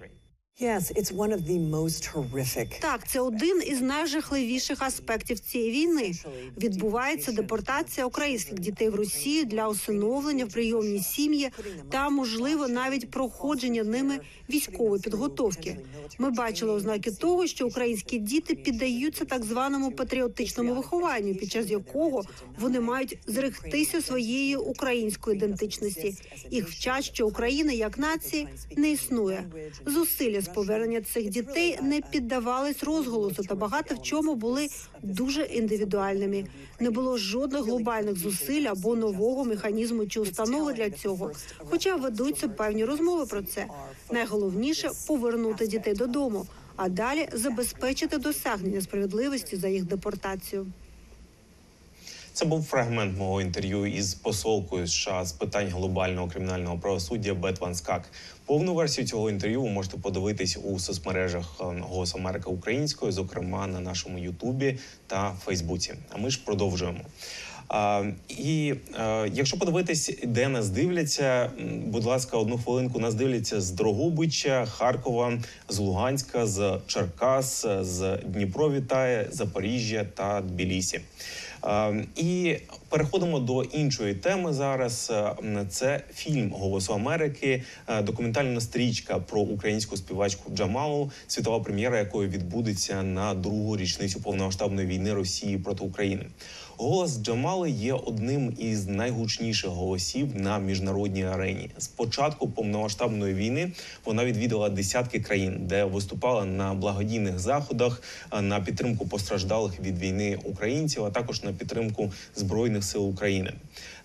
Так, 2.81 3.07
це 3.07 3.19
один 3.19 3.63
із 3.65 3.81
найжахливіших 3.81 4.81
аспектів 4.81 5.39
цієї 5.39 5.71
війни. 5.71 6.11
Відбувається 6.57 7.31
депортація 7.31 8.05
українських 8.05 8.59
дітей 8.59 8.89
в 8.89 8.95
Росію 8.95 9.45
для 9.45 9.69
усиновлення 9.69 10.45
в 10.45 10.49
прийомні 10.49 10.99
сім'ї 10.99 11.49
та, 11.89 12.09
можливо, 12.09 12.67
навіть 12.67 13.11
проходження 13.11 13.83
ними 13.83 14.19
військової 14.49 15.01
підготовки. 15.01 15.77
Ми 16.17 16.29
бачили 16.31 16.71
ознаки 16.71 17.11
того, 17.11 17.47
що 17.47 17.67
українські 17.67 18.19
діти 18.19 18.55
піддаються 18.55 19.25
так 19.25 19.45
званому 19.45 19.91
патріотичному 19.91 20.75
вихованню, 20.75 21.35
під 21.35 21.51
час 21.51 21.69
якого 21.69 22.23
вони 22.59 22.79
мають 22.79 23.17
зректися 23.27 24.01
своєї 24.01 24.55
української 24.55 25.37
ідентичності. 25.37 26.15
Їх 26.51 26.69
вчать, 26.69 27.03
що 27.03 27.27
Україна 27.27 27.71
як 27.71 27.97
нації 27.97 28.47
не 28.77 28.91
існує. 28.91 29.43
Зусилля 29.85 30.42
з 30.43 30.47
повернення 30.47 31.01
цих 31.01 31.29
дітей 31.29 31.79
не 31.81 32.01
піддавались 32.01 32.83
розголосу 32.83 33.43
та 33.43 33.55
багато 33.55 33.95
в 33.95 34.01
чому 34.01 34.35
були 34.35 34.67
дуже 35.01 35.43
індивідуальними. 35.43 36.45
Не 36.79 36.89
було 36.89 37.17
жодних 37.17 37.63
глобальних 37.63 38.15
зусиль 38.17 38.63
або 38.63 38.95
нового 38.95 39.45
механізму 39.45 40.05
чи 40.07 40.19
установи 40.19 40.73
для 40.73 40.89
цього. 40.89 41.31
Хоча 41.57 41.95
ведуться 41.95 42.47
певні 42.47 42.85
розмови 42.85 43.25
про 43.25 43.41
це. 43.41 43.67
Найголовніше 44.11 44.91
повернути 45.07 45.67
дітей 45.67 45.93
додому, 45.93 46.45
а 46.75 46.89
далі 46.89 47.29
забезпечити 47.33 48.17
досягнення 48.17 48.81
справедливості 48.81 49.57
за 49.57 49.67
їх 49.67 49.83
депортацію. 49.83 50.67
Це 52.33 52.45
був 52.45 52.63
фрагмент 52.63 53.17
мого 53.17 53.41
інтерв'ю 53.41 53.85
із 53.85 54.13
посолкою 54.13 54.87
США 54.87 55.25
з 55.25 55.31
питань 55.31 55.69
глобального 55.69 56.27
кримінального 56.27 56.77
правосуддя 56.77 57.33
Бет 57.33 57.61
Ван 57.61 57.75
Скак. 57.75 58.09
Повну 58.45 58.73
версію 58.73 59.07
цього 59.07 59.29
інтерв'ю 59.29 59.61
ви 59.61 59.69
можете 59.69 59.97
подивитись 59.97 60.57
у 60.63 60.79
соцмережах 60.79 61.57
е, 61.61 61.63
Голос 61.63 62.15
Америка 62.15 62.49
Українською, 62.49 63.11
зокрема 63.11 63.67
на 63.67 63.79
нашому 63.79 64.19
Ютубі 64.19 64.77
та 65.07 65.35
Фейсбуці. 65.45 65.93
А 66.09 66.17
ми 66.17 66.29
ж 66.29 66.41
продовжуємо. 66.45 66.99
А, 67.69 68.03
і 68.29 68.73
е, 68.99 69.29
якщо 69.33 69.57
подивитись, 69.57 70.11
де 70.23 70.47
нас 70.47 70.69
дивляться, 70.69 71.51
будь 71.85 72.05
ласка, 72.05 72.37
одну 72.37 72.57
хвилинку 72.57 72.99
нас 72.99 73.13
дивляться 73.13 73.61
з 73.61 73.71
Дрогобича, 73.71 74.65
Харкова, 74.65 75.39
з 75.69 75.77
Луганська, 75.77 76.47
з 76.47 76.79
Черкас, 76.87 77.65
з 77.81 78.17
Дніпро 78.25 78.71
вітає, 78.71 79.27
Запоріжжя 79.31 80.05
та 80.15 80.41
Тбілісі. 80.41 80.99
І 82.15 82.57
переходимо 82.93 83.39
до 83.39 83.63
іншої 83.63 84.13
теми 84.13 84.53
зараз. 84.53 85.11
Е, 85.13 85.65
Це 85.69 86.01
фільм 86.13 86.51
Голосу 86.51 86.93
Америки, 86.93 87.63
е, 87.87 88.01
документальна 88.01 88.61
стрічка 88.61 89.19
про 89.19 89.41
українську 89.41 89.97
співачку 89.97 90.51
Джамалу, 90.55 91.11
світова 91.27 91.59
прем'єра 91.59 91.99
якої 91.99 92.29
відбудеться 92.29 93.03
на 93.03 93.33
другу 93.33 93.77
річницю 93.77 94.21
повномасштабної 94.21 94.87
війни 94.87 95.13
Росії 95.13 95.57
проти 95.57 95.83
України. 95.83 96.25
Голос 96.77 97.21
Джамали 97.21 97.71
є 97.71 97.93
одним 97.93 98.55
із 98.59 98.87
найгучніших 98.87 99.69
голосів 99.69 100.35
на 100.35 100.59
міжнародній 100.59 101.25
арені. 101.25 101.69
З 101.77 101.87
початку 101.87 102.49
повномасштабної 102.49 103.33
війни 103.33 103.71
вона 104.05 104.25
відвідала 104.25 104.69
десятки 104.69 105.19
країн, 105.19 105.57
де 105.61 105.83
виступала 105.83 106.45
на 106.45 106.73
благодійних 106.73 107.39
заходах 107.39 108.01
е, 108.31 108.41
на 108.41 108.59
підтримку 108.59 109.07
постраждалих 109.07 109.79
від 109.79 109.99
війни 109.99 110.39
українців, 110.43 111.05
а 111.05 111.09
також 111.09 111.43
на 111.43 111.53
підтримку 111.53 112.11
збройних 112.35 112.82
сил 112.83 113.09
України. 113.09 113.53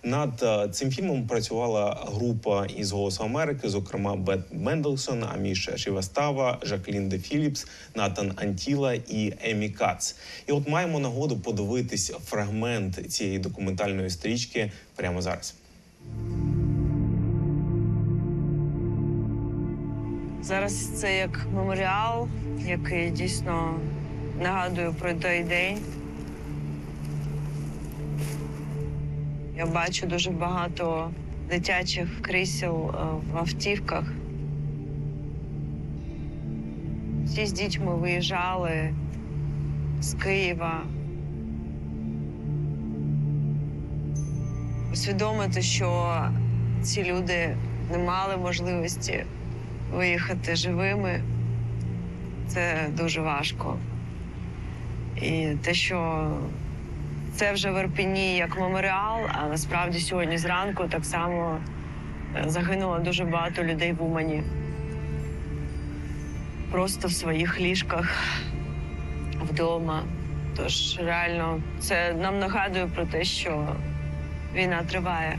Над 0.03 0.43
е, 0.43 0.69
цим 0.69 0.91
фільмом 0.91 1.27
працювала 1.27 2.07
група 2.13 2.65
із 2.65 2.91
Голосу 2.91 3.23
Америки, 3.23 3.69
зокрема 3.69 4.15
Бет 4.15 4.39
Менделсон, 4.51 5.23
Аміша 5.23 5.77
Шівастава, 5.77 6.59
Жаклін 6.61 7.09
Де 7.09 7.19
Філіпс, 7.19 7.67
Натан 7.95 8.33
Антіла 8.35 8.93
і 8.93 9.33
Емі 9.43 9.69
Кац. 9.69 10.15
І 10.47 10.51
от 10.51 10.69
маємо 10.69 10.99
нагоду 10.99 11.37
подивитись 11.37 12.11
фрагмент 12.25 13.11
цієї 13.11 13.39
документальної 13.39 14.09
стрічки 14.09 14.71
прямо 14.95 15.21
зараз. 15.21 15.55
Зараз 20.41 20.99
це 20.99 21.17
як 21.17 21.47
меморіал, 21.53 22.27
який 22.67 23.09
дійсно 23.09 23.79
нагадує 24.41 24.91
про 24.99 25.13
той 25.13 25.43
день. 25.43 25.77
Я 29.59 29.65
бачу 29.65 30.07
дуже 30.07 30.31
багато 30.31 31.11
дитячих 31.49 32.21
крісел 32.21 32.89
е, 32.89 32.93
в 33.31 33.37
автівках. 33.37 34.03
Всі 37.25 37.45
з 37.45 37.51
дітьми 37.51 37.95
виїжджали 37.95 38.93
з 40.01 40.13
Києва. 40.13 40.83
Усвідомити, 44.93 45.61
що 45.61 46.19
ці 46.81 47.03
люди 47.03 47.57
не 47.91 47.97
мали 47.97 48.37
можливості 48.37 49.23
виїхати 49.93 50.55
живими 50.55 51.21
це 52.47 52.89
дуже 52.97 53.21
важко. 53.21 53.77
І 55.21 55.47
те, 55.61 55.73
що 55.73 56.29
це 57.39 57.51
вже 57.51 57.71
в 57.71 57.79
Ірпіні 57.79 58.37
як 58.37 58.59
меморіал, 58.59 59.19
а 59.31 59.47
насправді 59.47 59.99
сьогодні 59.99 60.37
зранку 60.37 60.87
так 60.87 61.05
само 61.05 61.57
е, 62.35 62.43
загинуло 62.47 62.99
дуже 62.99 63.23
багато 63.23 63.63
людей 63.63 63.93
в 63.93 64.03
Умані. 64.03 64.43
Просто 66.71 67.07
в 67.07 67.11
своїх 67.11 67.61
ліжках 67.61 68.23
вдома. 69.41 70.03
Тож 70.57 70.99
реально 70.99 71.61
це 71.79 72.13
нам 72.13 72.39
нагадує 72.39 72.87
про 72.87 73.05
те, 73.05 73.23
що 73.23 73.75
війна 74.55 74.83
триває. 74.89 75.37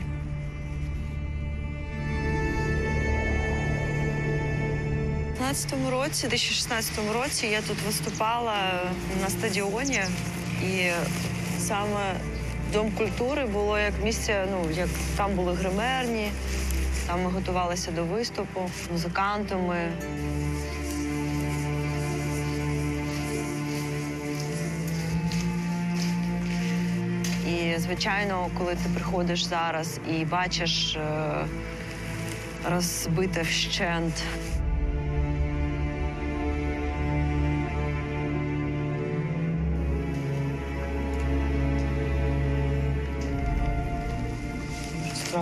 У 5.30 5.42
2016 5.42 5.72
році, 5.90 6.28
2016 6.28 6.98
році 7.14 7.46
я 7.46 7.60
тут 7.60 7.76
виступала 7.86 8.54
на 9.22 9.28
стадіоні, 9.28 10.00
і 10.62 10.90
саме 11.70 12.14
Дом 12.72 12.90
культури 12.90 13.46
було 13.46 13.78
як 13.78 13.92
місце, 14.04 14.46
ну 14.50 14.70
як 14.76 14.88
там 15.16 15.34
були 15.34 15.54
гримерні, 15.54 16.30
там 17.06 17.22
ми 17.22 17.30
готувалися 17.30 17.90
до 17.90 18.04
виступу 18.04 18.70
музикантами. 18.92 19.92
І 27.48 27.78
звичайно, 27.78 28.48
коли 28.58 28.74
ти 28.74 28.88
приходиш 28.94 29.44
зараз 29.44 30.00
і 30.14 30.24
бачиш 30.24 30.96
е, 30.96 31.00
розбите 32.70 33.42
вщент 33.42 34.14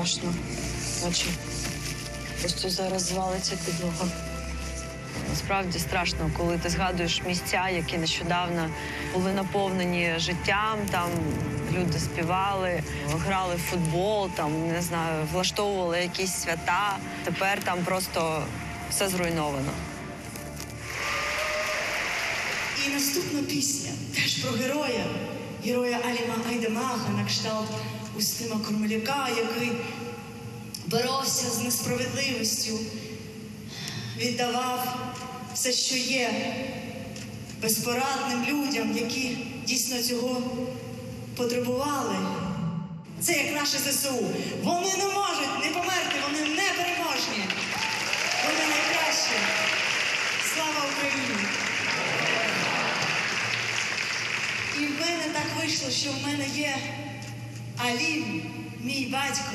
страшно. 0.06 0.34
Наче 1.04 1.26
просто 2.40 2.70
зараз 2.70 3.02
звалиться 3.02 3.56
підлога. 3.66 4.12
Насправді 5.30 5.78
страшно, 5.78 6.30
коли 6.36 6.58
ти 6.58 6.68
згадуєш 6.68 7.22
місця, 7.26 7.68
які 7.68 7.98
нещодавно 7.98 8.70
були 9.14 9.32
наповнені 9.32 10.14
життям. 10.18 10.78
Там 10.90 11.10
люди 11.78 11.98
співали, 11.98 12.82
грали 13.08 13.54
в 13.54 13.58
футбол, 13.58 14.30
там 14.30 14.68
не 14.68 14.82
знаю, 14.82 15.26
влаштовували 15.32 16.00
якісь 16.00 16.34
свята. 16.34 16.96
Тепер 17.24 17.62
там 17.64 17.78
просто 17.84 18.42
все 18.90 19.08
зруйновано. 19.08 19.72
І 22.86 22.90
наступна 22.90 23.42
пісня 23.42 23.90
теж 24.14 24.34
про 24.34 24.50
героя, 24.50 25.04
героя 25.64 25.98
Аліма 26.04 26.34
Айдамаха 26.50 27.08
на 27.16 27.24
кшталт 27.24 27.68
Устима 28.16 28.60
Кормеляка, 28.66 29.28
який 29.28 29.72
боровся 30.86 31.50
з 31.50 31.60
несправедливістю, 31.64 32.78
віддавав 34.16 34.96
все, 35.54 35.72
що 35.72 35.96
є, 35.96 36.54
безпорадним 37.62 38.44
людям, 38.48 38.96
які 38.96 39.38
дійсно 39.66 40.02
цього 40.02 40.42
потребували. 41.36 42.16
Це 43.20 43.32
як 43.32 43.54
наше 43.54 43.78
ЗСУ. 43.78 44.26
Вони 44.62 44.96
не 44.96 45.04
можуть 45.04 45.64
не 45.64 45.70
померти, 45.70 46.16
вони 46.22 46.40
непереможні. 46.40 47.44
Вони 48.44 48.64
найкращі. 48.70 49.36
Слава 50.54 50.86
Україні! 50.92 51.44
І 54.78 54.80
в 54.80 55.00
мене 55.00 55.24
так 55.32 55.46
вийшло, 55.60 55.90
що 55.90 56.10
в 56.10 56.26
мене 56.26 56.46
є 56.56 56.76
Алім, 57.78 58.42
мій 58.80 59.08
батько, 59.12 59.52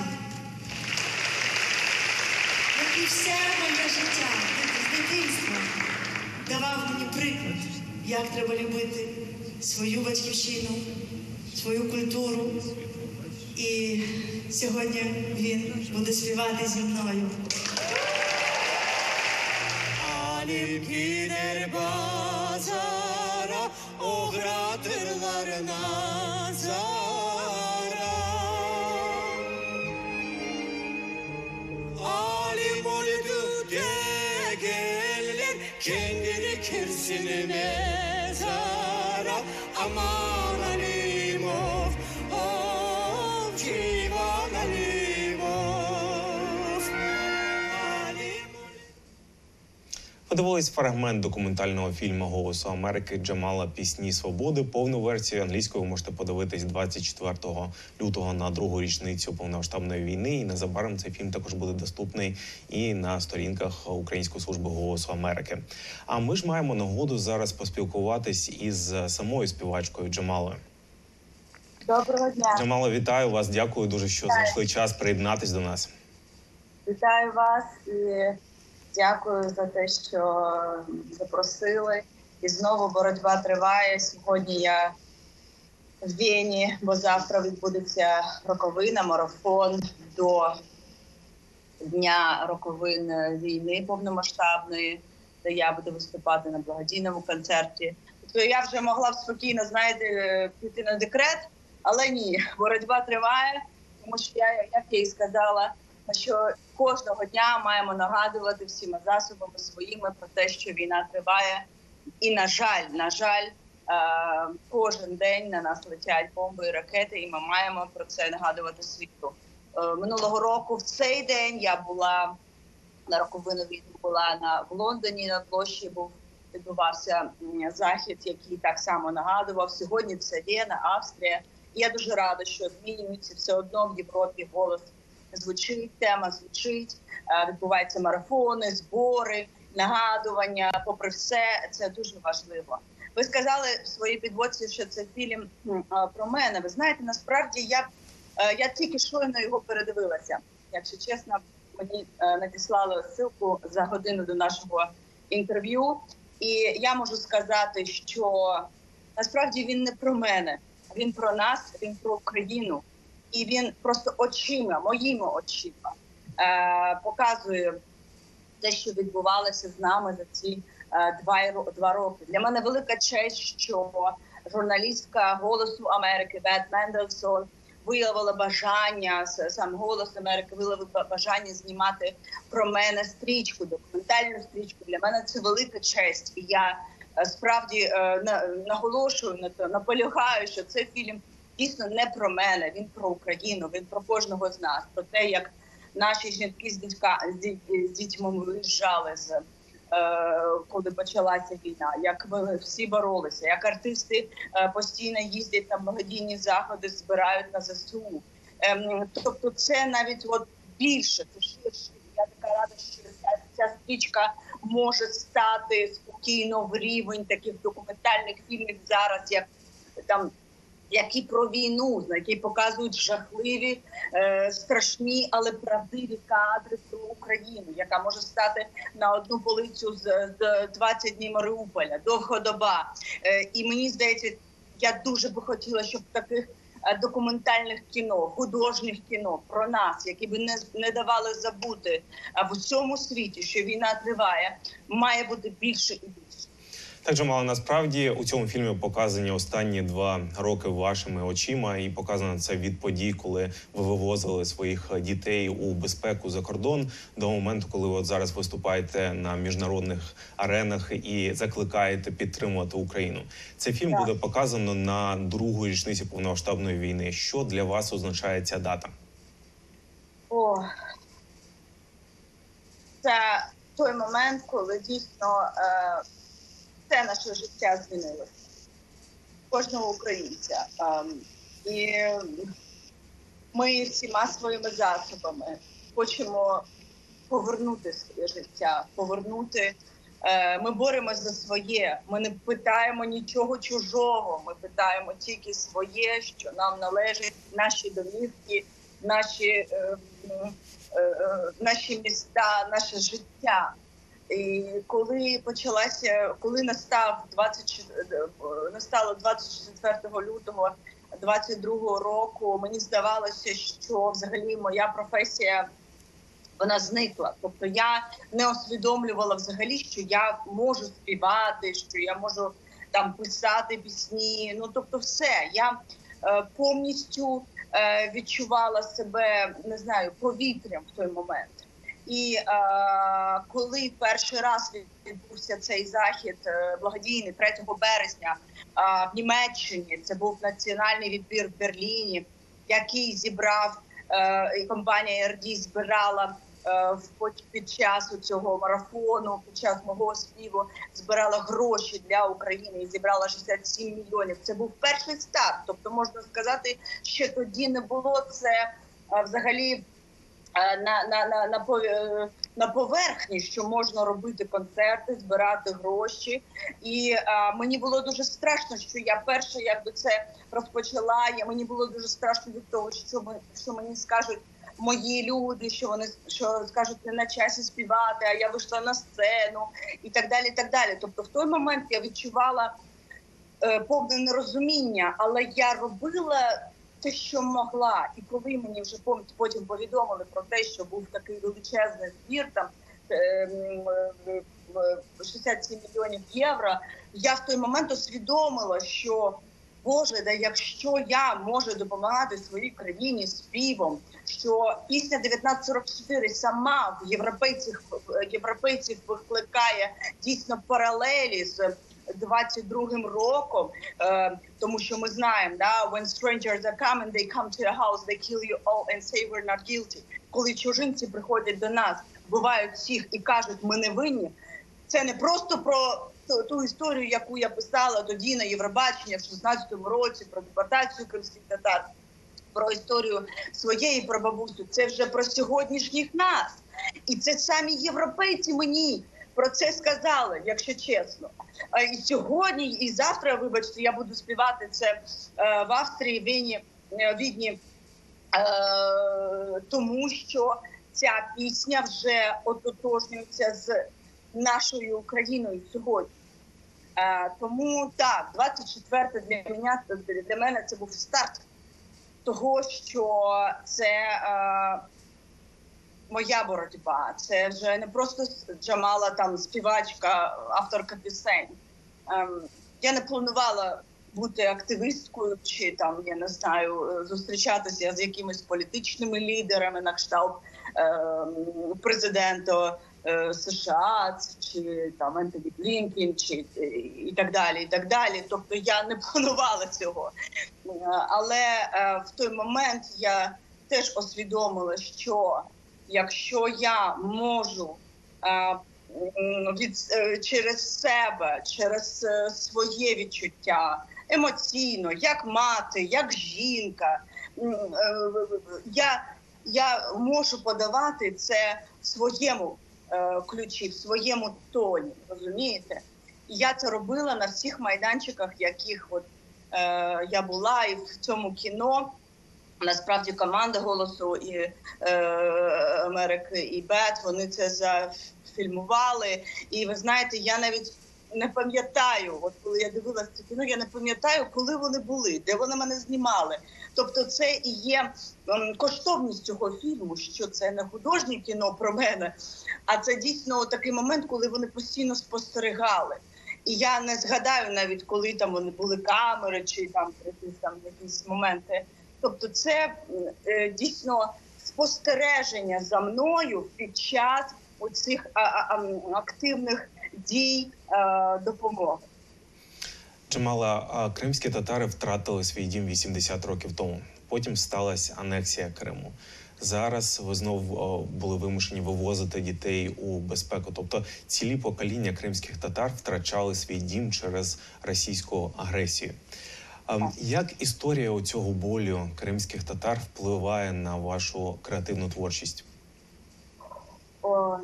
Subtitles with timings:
[2.80, 4.28] який все моє життя
[4.82, 5.56] з дитинства
[6.50, 7.56] давав мені приклад,
[8.06, 9.08] як треба любити
[9.62, 10.70] свою батьківщину,
[11.56, 12.52] свою культуру.
[13.58, 14.02] І
[14.52, 15.04] сьогодні
[15.40, 17.30] він буде співати зі мною.
[20.44, 23.64] Alim gider pazara,
[24.00, 26.93] ohratırlar nazara.
[37.26, 38.03] in it.
[50.64, 54.64] Подивились фрагмент документального фільму Голосу Америки Джамала Пісні Свободи.
[54.64, 57.36] Повну версію англійською можете подивитись 24
[58.02, 60.36] лютого на другу річницю повномасштабної війни.
[60.36, 62.38] І незабаром цей фільм також буде доступний
[62.70, 65.58] і на сторінках Української служби голосу Америки.
[66.06, 70.56] А ми ж маємо нагоду зараз поспілкуватись із самою співачкою Джамалою.
[71.88, 72.56] Доброго дня.
[72.58, 73.48] Джамала, вітаю вас.
[73.48, 75.90] Дякую дуже, що знайшли час приєднатись до нас.
[76.88, 78.53] Вітаю вас і
[78.96, 80.54] дякую за те, що
[81.12, 82.02] запросили.
[82.42, 84.00] І знову боротьба триває.
[84.00, 84.92] Сьогодні я
[86.02, 89.82] в Вені, бо завтра відбудеться роковина, марафон
[90.18, 90.54] до
[91.82, 95.00] дня роковин війни повномасштабної,
[95.44, 97.96] де я буду виступати на благодійному концерті.
[98.22, 101.50] Тобто я вже могла б спокійно, знаєте, піти на декрет,
[101.84, 103.64] але ні, боротьба триває,
[104.04, 105.74] тому що я, як я і сказала,
[106.12, 111.66] що кожного дня маємо нагадувати всіма засобами своїми про те, що війна триває.
[112.20, 113.54] І на жаль, на жаль, е,
[114.70, 119.32] кожен день на нас летять бомби і ракети, і ми маємо про це нагадувати світу.
[119.78, 122.36] Е, Минулого року в цей день я була
[123.08, 125.90] на роковину війни, була на в Лондоні на площі.
[125.90, 126.12] Був
[126.54, 127.30] відбувався
[127.76, 129.72] захід, який так само нагадував.
[129.72, 131.42] Сьогодні це Вена, Австрія.
[131.74, 134.82] І я дуже рада, що змінюється все одно в Європі голос
[135.34, 136.96] звучить, тема звучить,
[137.32, 140.84] е, відбуваються марафони, збори, нагадування.
[140.86, 142.78] Попри все, це дуже важливо.
[143.16, 145.82] Ви сказали в своїй підводці, що це фільм е,
[146.14, 146.60] про мене.
[146.60, 147.88] Ви знаєте, насправді я,
[148.38, 150.38] е, я тільки щойно його передивилася.
[150.72, 151.38] Якщо чесно,
[151.80, 154.86] мені надіслали ссылку за годину до нашого
[155.30, 155.98] інтерв'ю,
[156.40, 156.48] і
[156.80, 158.60] я можу сказати, що
[159.18, 160.58] насправді він не про мене,
[160.96, 162.82] він про нас, він про Україну
[163.34, 165.94] і він просто очима, моїми очима
[166.40, 167.74] е, показує
[168.62, 170.60] те, що відбувалося з нами за ці
[170.92, 172.26] е, два, два роки.
[172.28, 173.92] Для мене велика честь, що
[174.52, 177.48] журналістка голосу Америки Бет Мендельсон
[177.86, 182.16] виявила бажання сам голос Америки виявив бажання знімати
[182.50, 184.86] про мене стрічку, документальну стрічку.
[184.88, 186.78] Для мене це велика честь, і я
[187.18, 191.22] е, справді е, на- наголошую на то, наполягаю, що це фільм
[191.58, 192.72] дійсно не про мене.
[192.76, 193.70] Він про Україну.
[193.74, 195.52] Він про кожного з нас, про те, як
[195.96, 199.32] наші жінки з дітька з дітьми виїжджали з.
[199.32, 199.42] е,
[200.70, 206.90] Коли почалася війна, як ми всі боролися, як артисти е, постійно їздять на благодійні заходи,
[206.90, 208.22] збирають на ЗСУ.
[208.60, 210.48] Ем, Тобто, це навіть от
[210.80, 211.92] більше, це ширше.
[212.18, 218.78] Я така рада, що ця, ця стрічка може стати спокійно в рівень таких документальних фільмів
[218.86, 219.46] зараз, як
[220.08, 220.32] там
[220.94, 223.80] які про війну, які показують жахливі,
[224.14, 230.04] е, страшні, але правдиві кадри про Україну, яка може стати на одну полицю з,
[230.40, 232.94] з 20 днів Маріуполя, довга доба.
[233.26, 234.32] Е, і мені здається,
[234.80, 236.48] я дуже би хотіла, щоб таких
[236.84, 242.04] е, документальних кіно, художніх кіно про нас, які би не, не давали забути
[242.50, 246.23] в усьому світі, що війна триває, має бути більше і більше.
[247.06, 252.56] Так, Джамала, насправді у цьому фільмі показані останні два роки вашими очима, і показано це
[252.56, 257.94] від подій, коли ви вивозили своїх дітей у безпеку за кордон до моменту, коли ви
[257.94, 263.22] от зараз виступаєте на міжнародних аренах і закликаєте підтримувати Україну.
[263.58, 264.00] Цей фільм Так.
[264.00, 267.12] буде показано на другу річниці повномасштабної війни.
[267.12, 268.90] Що для вас означає ця дата?
[270.30, 270.64] О,
[273.02, 273.46] це
[273.78, 276.02] той момент, коли дійсно е,
[276.94, 278.32] все наше життя змінилося.
[279.50, 280.66] Кожного українця.
[280.80, 281.22] Ем,
[281.66, 282.04] і
[283.54, 285.58] ми всіма своїми засобами
[285.96, 286.64] хочемо
[287.28, 289.76] повернути своє життя, повернути.
[290.26, 292.00] Е, ми боремось за своє.
[292.08, 294.44] Ми не питаємо нічого чужого.
[294.46, 298.66] Ми питаємо тільки своє, що нам належить, наші домівки,
[299.02, 299.98] наші, е,
[300.30, 300.52] е,
[300.96, 303.74] е, наші міста, наше життя.
[304.88, 308.28] Коли почалася, коли настав 24, е,
[308.74, 310.72] настало 24 лютого
[311.22, 315.70] 22 року, мені здавалося, що взагалі моя професія
[316.60, 317.34] вона зникла.
[317.42, 322.52] Тобто я не усвідомлювала взагалі, що я можу співати, що я можу
[322.92, 324.56] там писати пісні.
[324.60, 325.80] Ну тобто, все я
[326.24, 331.53] е, повністю е, відчувала себе не знаю повітрям в той момент.
[332.08, 332.44] І е,
[333.54, 334.72] коли перший раз
[335.06, 341.60] відбувся цей захід е, благодійний 3 березня е, в Німеччині, це був національний відбір в
[341.60, 342.26] Берліні,
[342.68, 346.36] який зібрав е, і компанія RD збирала
[346.66, 352.82] е, в під- під час цього марафону, під час мого співу збирала гроші для України
[352.82, 354.38] і зібрала 67 мільйонів.
[354.44, 355.58] Це був перший старт.
[355.68, 358.74] Тобто можна сказати, що тоді не було це
[359.14, 359.84] е, взагалі е,
[360.56, 366.44] на, на, на, на, пов- е, на поверхні, що можна робити концерти, збирати гроші.
[366.82, 367.24] І е,
[367.56, 371.30] мені було дуже страшно, що я перша якби це розпочала.
[371.38, 374.40] Я мені було дуже страшно від того, що ми що мені скажуть
[374.78, 379.68] мої люди, що вони що скажуть не на часі співати, а я вийшла на сцену
[380.04, 380.48] і так далі.
[380.48, 380.98] і так далі.
[381.02, 382.76] Тобто, в той момент я відчувала
[383.64, 386.73] е, повне нерозуміння, але я робила
[387.04, 388.10] те, що могла.
[388.18, 388.98] І коли мені вже
[389.38, 392.68] потім повідомили про те, що був такий величезний збір, там
[393.10, 393.90] е, м,
[394.28, 394.42] е,
[394.76, 396.76] е, 67 мільйонів євро,
[397.14, 399.40] я в той момент усвідомила, що
[399.84, 407.82] Боже, да якщо я можу допомагати своїй країні співом, що пісня 1944 сама в європейців
[408.32, 409.92] європейців викликає
[410.24, 411.76] дійсно паралелі з
[412.08, 413.70] 22-м роком,
[414.02, 418.06] е, тому що ми знаємо, да, when strangers are coming, they come to your house,
[418.08, 420.00] they kill you all and say we're not guilty.
[420.32, 421.98] Коли чужинці приходять до нас,
[422.30, 424.32] вбивають всіх і кажуть, ми не винні.
[424.88, 429.90] Це не просто про ту, ту історію, яку я писала тоді на Євробачення в 16-му
[429.90, 431.86] році про депортацію кримських татар,
[432.54, 434.66] про історію своєї прабабусю.
[434.70, 436.52] Це вже про сьогоднішніх нас.
[437.08, 439.04] І це самі європейці мені
[439.36, 441.30] про це сказали, якщо чесно.
[441.94, 445.02] І сьогодні, і завтра, вибачте, я буду співати це е,
[445.64, 447.60] в Австрії, Віні, е, Відні, е,
[449.70, 450.56] тому що
[450.92, 453.86] ця пісня вже ототожнюється з
[454.34, 456.12] нашою Україною сьогодні.
[457.40, 461.42] Тому так, 24 для мене для мене це був старт
[462.24, 463.34] того, що
[463.66, 464.20] це
[466.10, 467.14] моя боротьба.
[467.18, 468.24] Це вже не просто
[468.62, 471.48] Джамала там співачка, авторка пісень.
[472.12, 472.42] Ем,
[472.82, 473.82] я не планувала
[474.14, 480.34] бути активісткою чи там, я не знаю, е, зустрічатися з якимись політичними лідерами на кшталт
[480.76, 481.36] ем,
[481.82, 486.66] президента е, США чи там Ентоні Блінкін, чи е,
[487.08, 487.64] і так далі.
[487.64, 488.24] І так далі.
[488.30, 490.12] Тобто я не планувала цього.
[491.10, 491.46] Але
[492.06, 493.36] в той момент я
[493.68, 495.42] теж усвідомила, що
[495.88, 497.76] якщо я можу
[498.26, 498.56] е,
[499.60, 507.00] від е, через себе, через е, своє відчуття емоційно, як мати, як жінка,
[508.66, 509.04] я,
[509.46, 512.58] я можу подавати це в своєму
[513.28, 514.92] ключі, в своєму тоні.
[515.10, 515.82] Розумієте?
[516.28, 519.04] І я це робила на всіх майданчиках, яких от
[519.52, 521.92] е, я була, і в цьому кіно.
[522.66, 524.96] Насправді команда голосу і е,
[525.86, 529.24] Америки і Бет вони це зафільмували.
[529.50, 530.74] І ви знаєте, я навіть
[531.16, 535.36] не пам'ятаю, от коли я дивилася це кіно, я не пам'ятаю, коли вони були, де
[535.36, 536.38] вони мене знімали.
[536.76, 537.94] Тобто, це і є
[538.28, 542.16] ем, коштовність цього фільму, що це не художнє кіно про мене,
[542.66, 545.96] а це дійсно такий момент, коли вони постійно спостерігали.
[546.46, 551.08] І я не згадаю навіть, коли там вони були камери чи там якісь там якісь
[551.08, 551.66] моменти.
[552.04, 552.74] Тобто, це
[553.26, 554.14] е, дійсно
[554.44, 557.26] спостереження за мною під час
[557.60, 558.08] оцих
[558.94, 561.86] активних дій е, допомоги.
[563.10, 566.82] Чимало кримські татари втратили свій дім 80 років тому.
[567.10, 568.92] Потім сталася анексія Криму.
[569.42, 573.52] Зараз ви знов о, були вимушені вивозити дітей у безпеку.
[573.56, 578.94] Тобто цілі покоління кримських татар втрачали свій дім через російську агресію.
[579.74, 585.44] А, як історія цього болю кримських татар впливає на вашу креативну творчість?
[587.02, 587.38] О,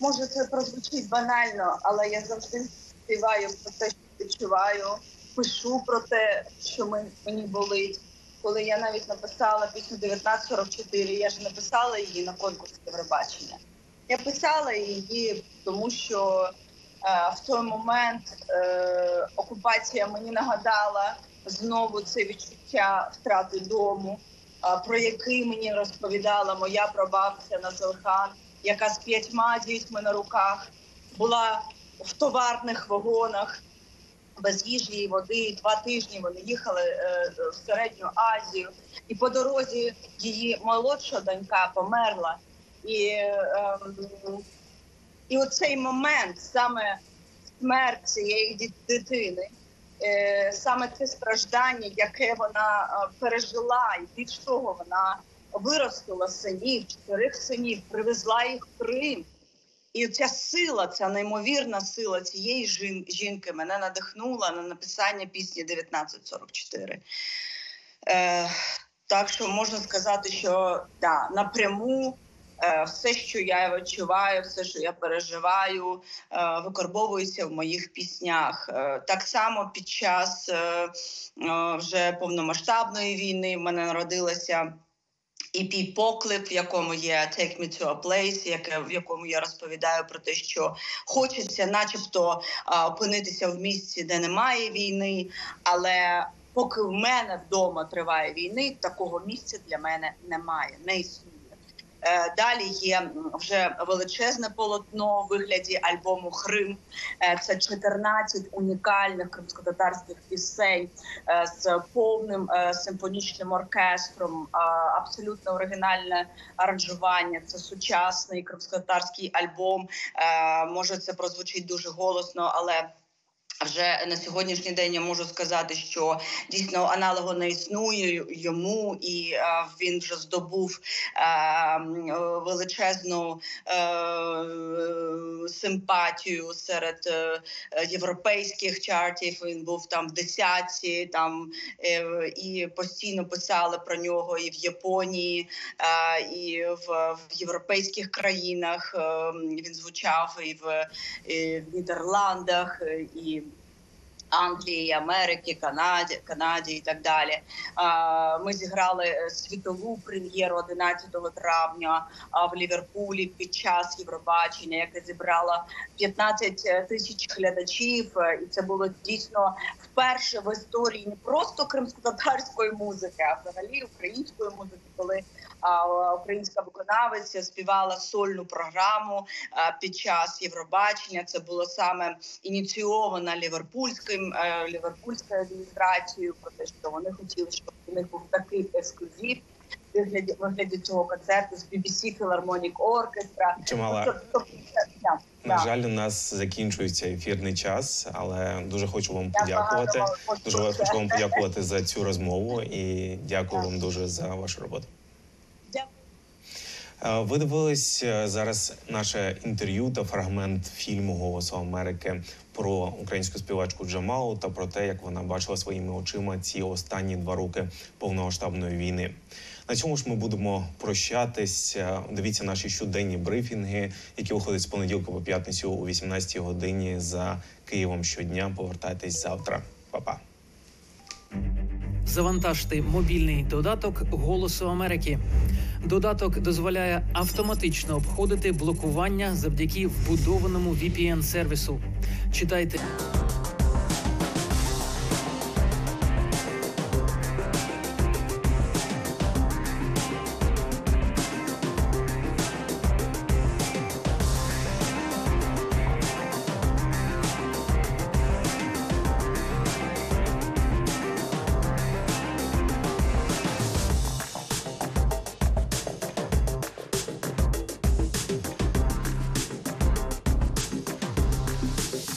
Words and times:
може, 0.00 0.26
це 0.26 0.44
прозвучить 0.44 1.08
банально, 1.08 1.78
але 1.82 2.08
я 2.08 2.20
завжди 2.20 2.68
співаю 3.04 3.48
про 3.62 3.72
те, 3.78 3.90
що 3.90 4.24
відчуваю, 4.24 4.86
пишу 5.34 5.82
про 5.86 6.00
те, 6.00 6.44
що 6.62 6.86
мені 7.26 7.42
болить. 7.42 8.00
Коли 8.42 8.62
я 8.62 8.78
навіть 8.78 9.08
написала 9.08 9.66
пісню 9.66 9.96
1944, 9.96 11.14
я 11.14 11.30
ж 11.30 11.42
написала 11.42 11.98
її 11.98 12.24
на 12.24 12.32
конкурсі 12.32 12.74
Євробачення. 12.86 13.56
Я 14.08 14.18
писала 14.18 14.72
її, 14.72 15.44
тому 15.64 15.90
що 15.90 16.50
в 17.34 17.46
той 17.46 17.62
момент 17.62 18.22
е, 18.48 19.26
окупація 19.36 20.06
мені 20.06 20.30
нагадала 20.30 21.16
знову 21.46 22.00
це 22.00 22.24
відчуття 22.24 23.10
втрати 23.14 23.60
дому, 23.60 24.18
а, 24.60 24.76
про 24.76 24.98
який 24.98 25.44
мені 25.44 25.74
розповідала 25.74 26.54
моя 26.54 26.86
прабабця 26.86 27.58
Назелхан, 27.62 28.30
яка 28.62 28.88
з 28.88 28.98
п'ятьма 28.98 29.58
дітьми 29.58 30.02
на 30.02 30.12
руках 30.12 30.68
була 31.18 31.62
в 32.00 32.12
товарних 32.12 32.88
вагонах 32.88 33.62
без 34.42 34.66
їжі 34.66 34.92
і 34.92 35.08
води. 35.08 35.56
Два 35.60 35.76
тижні 35.76 36.20
вони 36.20 36.40
їхали 36.40 36.82
е, 36.82 37.32
в 37.52 37.54
середню 37.66 38.10
Азію, 38.14 38.68
і 39.08 39.14
по 39.14 39.28
дорозі 39.28 39.94
її 40.18 40.60
молодша 40.64 41.20
донька 41.20 41.72
померла. 41.74 42.36
І, 42.84 43.06
е, 43.06 43.78
і 45.30 45.38
оцей 45.38 45.76
момент 45.76 46.40
саме 46.40 46.98
смерть 47.60 48.08
цієї 48.08 48.72
дитини. 48.88 49.48
е, 50.02 50.52
Саме 50.52 50.88
це 50.98 51.06
страждання, 51.06 51.90
яке 51.96 52.34
вона 52.38 52.84
е, 52.84 53.14
пережила, 53.20 53.98
і 54.00 54.20
від 54.20 54.32
чого 54.32 54.76
вона 54.78 55.18
виростила 55.52 56.28
синів, 56.28 56.86
чотирьох 56.88 57.34
синів, 57.34 57.82
привезла 57.90 58.44
їх 58.44 58.66
в 58.66 58.78
Крим. 58.78 59.24
І 59.92 60.08
ця 60.08 60.28
сила, 60.28 60.86
ця 60.86 61.08
неймовірна 61.08 61.80
сила 61.80 62.20
цієї 62.20 62.66
жінки 63.08 63.52
мене 63.52 63.78
надихнула 63.78 64.50
на 64.50 64.62
написання 64.62 65.26
пісні 65.26 65.62
1944. 65.62 67.00
Е, 68.08 68.50
так 69.06 69.28
що 69.28 69.48
можна 69.48 69.78
сказати, 69.78 70.30
що 70.30 70.82
да, 71.00 71.28
напряму 71.34 72.18
все, 72.86 73.14
що 73.14 73.38
я 73.38 73.76
відчуваю, 73.76 74.42
все, 74.42 74.64
що 74.64 74.78
я 74.78 74.92
переживаю, 74.92 76.02
е, 76.30 76.60
викарбовується 76.64 77.46
в 77.46 77.52
моїх 77.52 77.92
піснях. 77.92 78.70
Е, 78.72 79.00
так 79.06 79.22
само 79.22 79.70
під 79.74 79.88
час 79.88 80.48
е, 80.48 80.54
е, 80.54 80.90
вже 81.76 82.12
повномасштабної 82.12 83.16
війни 83.16 83.56
в 83.56 83.60
мене 83.60 83.86
народилася. 83.86 84.72
EP 85.54 85.94
поклип, 85.94 86.50
в 86.50 86.52
якому 86.52 86.94
є 86.94 87.30
Take 87.38 87.60
Me 87.60 87.68
to 87.68 87.88
a 87.88 88.02
Place, 88.02 88.48
яке 88.48 88.78
в 88.78 88.92
якому 88.92 89.26
я 89.26 89.40
розповідаю 89.40 90.04
про 90.08 90.18
те, 90.18 90.34
що 90.34 90.76
хочеться, 91.06 91.66
начебто, 91.66 92.42
опинитися 92.86 93.48
в 93.48 93.56
місці, 93.56 94.04
де 94.04 94.18
немає 94.18 94.70
війни, 94.70 95.26
але 95.62 96.26
поки 96.52 96.82
в 96.82 96.92
мене 96.92 97.42
вдома 97.46 97.84
триває 97.84 98.32
війни, 98.32 98.76
такого 98.80 99.20
місця 99.26 99.58
для 99.68 99.78
мене 99.78 100.12
немає, 100.28 100.78
не 100.86 100.96
існує. 100.96 101.39
Е, 102.02 102.34
Далі 102.36 102.68
є 102.68 103.10
вже 103.34 103.76
величезне 103.86 104.50
полотно 104.50 105.22
в 105.22 105.26
вигляді 105.28 105.80
альбому 105.82 106.30
Хрим. 106.30 106.78
Е, 107.22 107.38
Це 107.42 107.58
14 107.58 108.46
унікальних 108.52 109.30
кримськотатарських 109.30 110.16
пісень 110.28 110.90
е, 111.28 111.46
з 111.58 111.80
повним 111.92 112.48
симфонічним 112.72 113.52
оркестром, 113.52 114.48
абсолютно 114.96 115.52
оригінальне 115.52 116.26
аранжування. 116.56 117.40
Це 117.46 117.58
сучасний 117.58 118.42
кримськотатарський 118.42 119.30
альбом. 119.32 119.88
Може, 120.68 120.96
це 120.96 121.12
прозвучить 121.12 121.66
дуже 121.66 121.88
голосно, 121.88 122.52
але 122.54 122.88
вже 123.64 124.06
на 124.08 124.16
сьогоднішній 124.16 124.72
день 124.72 124.94
я 124.94 125.00
можу 125.00 125.24
сказати, 125.24 125.74
що 125.74 126.20
дійсно 126.50 126.84
аналогу 126.84 127.32
не 127.32 127.48
існує 127.48 128.24
йому, 128.28 128.98
і 129.00 129.30
е, 129.32 129.44
він 129.80 129.98
вже 129.98 130.16
здобув 130.16 130.80
е, 131.16 131.78
величезну 132.46 133.40
е, 133.66 135.48
симпатію 135.48 136.52
серед 136.54 136.98
європейських 137.88 138.80
чартів. 138.80 139.42
Він 139.44 139.64
був 139.64 139.86
там 139.86 140.08
в 140.08 140.12
десятці, 140.12 141.06
там 141.12 141.50
і 142.36 142.68
постійно 142.76 143.24
писали 143.24 143.78
про 143.78 143.96
нього 143.96 144.38
і 144.38 144.50
в 144.50 144.54
Японії, 144.54 145.48
і 146.32 146.64
в, 146.88 147.16
європейських 147.30 148.10
країнах. 148.10 148.94
Він 149.34 149.74
звучав 149.74 150.38
і 150.44 150.54
в, 150.54 150.88
і 151.26 151.60
в 151.60 151.74
Нідерландах, 151.74 152.82
Англії, 154.30 154.92
Америки, 154.92 155.58
Канаді, 155.60 156.20
Канаді 156.24 156.72
і 156.72 156.80
так 156.80 157.02
далі. 157.02 157.40
Ми 158.44 158.52
зіграли 158.52 159.04
е, 159.04 159.30
світову 159.30 159.98
прем'єру 160.06 160.56
11 160.56 161.34
травня 161.34 162.06
в 162.52 162.56
Ліверпулі 162.56 163.26
під 163.26 163.54
час 163.54 163.98
Євробачення, 163.98 164.78
яке 164.78 165.00
зібрало 165.00 165.64
15 165.98 166.88
тисяч 166.88 167.36
глядачів. 167.38 168.18
Е, 168.18 168.40
І 168.42 168.46
це 168.46 168.62
було 168.62 168.88
дійсно 169.04 169.56
вперше 169.82 170.40
в 170.40 170.52
історії 170.52 171.06
не 171.06 171.16
просто 171.16 171.66
кримсько-татарської 171.66 172.72
музики, 172.72 173.22
а 173.22 173.40
взагалі 173.40 173.82
української 173.82 174.50
музики, 174.58 174.80
коли 174.96 175.20
українська 176.20 176.62
виконавиця 176.62 177.42
співала 177.42 177.96
сольну 177.96 178.44
програму 178.44 179.26
під 179.80 179.96
час 179.96 180.42
Євробачення. 180.42 181.24
Це 181.24 181.38
було 181.38 181.66
саме 181.66 182.16
ініційовано 182.42 183.34
ліверпульським 183.36 184.19
е, 184.34 184.68
ліверпульською 184.68 185.40
адміністрацією 185.40 186.34
про 186.40 186.50
те, 186.50 186.66
що 186.66 186.90
вони 186.90 187.12
хотіли, 187.12 187.50
щоб 187.50 187.72
у 187.86 187.92
них 187.92 188.10
був 188.10 188.20
такий 188.30 188.66
ексклюзив. 188.74 189.36
Вигляді 189.94 190.36
вигляді 190.38 190.78
цього 190.78 191.04
концерту 191.04 191.56
з 191.56 191.66
BBC 191.72 192.18
Philharmonic 192.18 192.72
Orchestra. 192.72 193.64
Чимала. 193.64 194.04
Тобто, 194.04 194.20
тобто, 194.32 194.48
да, 195.02 195.18
На 195.44 195.56
да. 195.56 195.62
жаль, 195.64 195.78
у 195.78 195.88
нас 195.88 196.34
закінчується 196.34 197.06
ефірний 197.08 197.54
час, 197.54 198.08
але 198.12 198.60
дуже 198.66 198.86
хочу 198.86 199.14
вам 199.14 199.24
Я 199.34 199.40
подякувати. 199.40 199.98
багато 199.98 200.44
Дуже 200.44 200.58
хочу 200.72 200.94
вам 200.98 201.08
подякувати 201.08 201.62
за 201.62 201.82
цю 201.82 202.04
розмову 202.04 202.62
і 202.62 203.16
дякую 203.16 203.62
вам 203.62 203.78
дуже 203.78 204.08
за 204.08 204.26
вашу 204.34 204.60
роботу. 204.60 204.86
Е, 207.04 207.20
Ви 207.20 207.38
дивились 207.38 208.02
е, 208.02 208.28
зараз 208.28 208.74
наше 208.88 209.36
інтерв'ю 209.44 209.90
та 209.90 210.04
фрагмент 210.04 210.66
фільму 210.66 211.14
Голосу 211.16 211.56
Америки 211.56 212.22
про 212.60 212.92
українську 213.02 213.38
співачку 213.38 213.84
Джамалу 213.84 214.36
та 214.36 214.48
про 214.48 214.66
те, 214.66 214.86
як 214.86 215.02
вона 215.02 215.22
бачила 215.22 215.56
своїми 215.56 215.92
очима 215.92 216.38
ці 216.38 216.62
останні 216.62 217.16
два 217.16 217.34
роки 217.34 217.68
повномасштабної 217.98 218.76
війни. 218.76 219.10
На 219.68 219.76
цьому 219.76 219.96
ж 219.96 220.04
ми 220.06 220.16
будемо 220.16 220.66
прощатись. 220.78 221.76
Е, 221.76 222.00
Дивіться 222.12 222.44
наші 222.44 222.68
щоденні 222.68 223.16
брифінги, 223.16 223.92
які 224.16 224.34
виходять 224.34 224.60
з 224.60 224.66
понеділка 224.66 225.12
по 225.12 225.20
п'ятницю 225.20 225.72
о 225.72 225.86
18 225.86 226.36
годині 226.36 227.00
за 227.00 227.42
Києвом 227.64 228.04
щодня. 228.04 228.52
Повертайтесь 228.56 229.22
завтра. 229.22 229.62
Па-па. 229.90 230.20
Завантажте 232.06 232.82
мобільний 232.82 233.46
додаток 233.50 234.02
Голосу 234.10 234.70
Америки. 234.70 235.18
Додаток 235.84 236.38
дозволяє 236.40 237.02
автоматично 237.12 237.96
обходити 237.96 238.52
блокування 238.52 239.34
завдяки 239.34 239.86
вбудованому 239.86 240.70
VPN 240.70 241.22
сервісу. 241.22 241.80
Читайте 242.32 242.80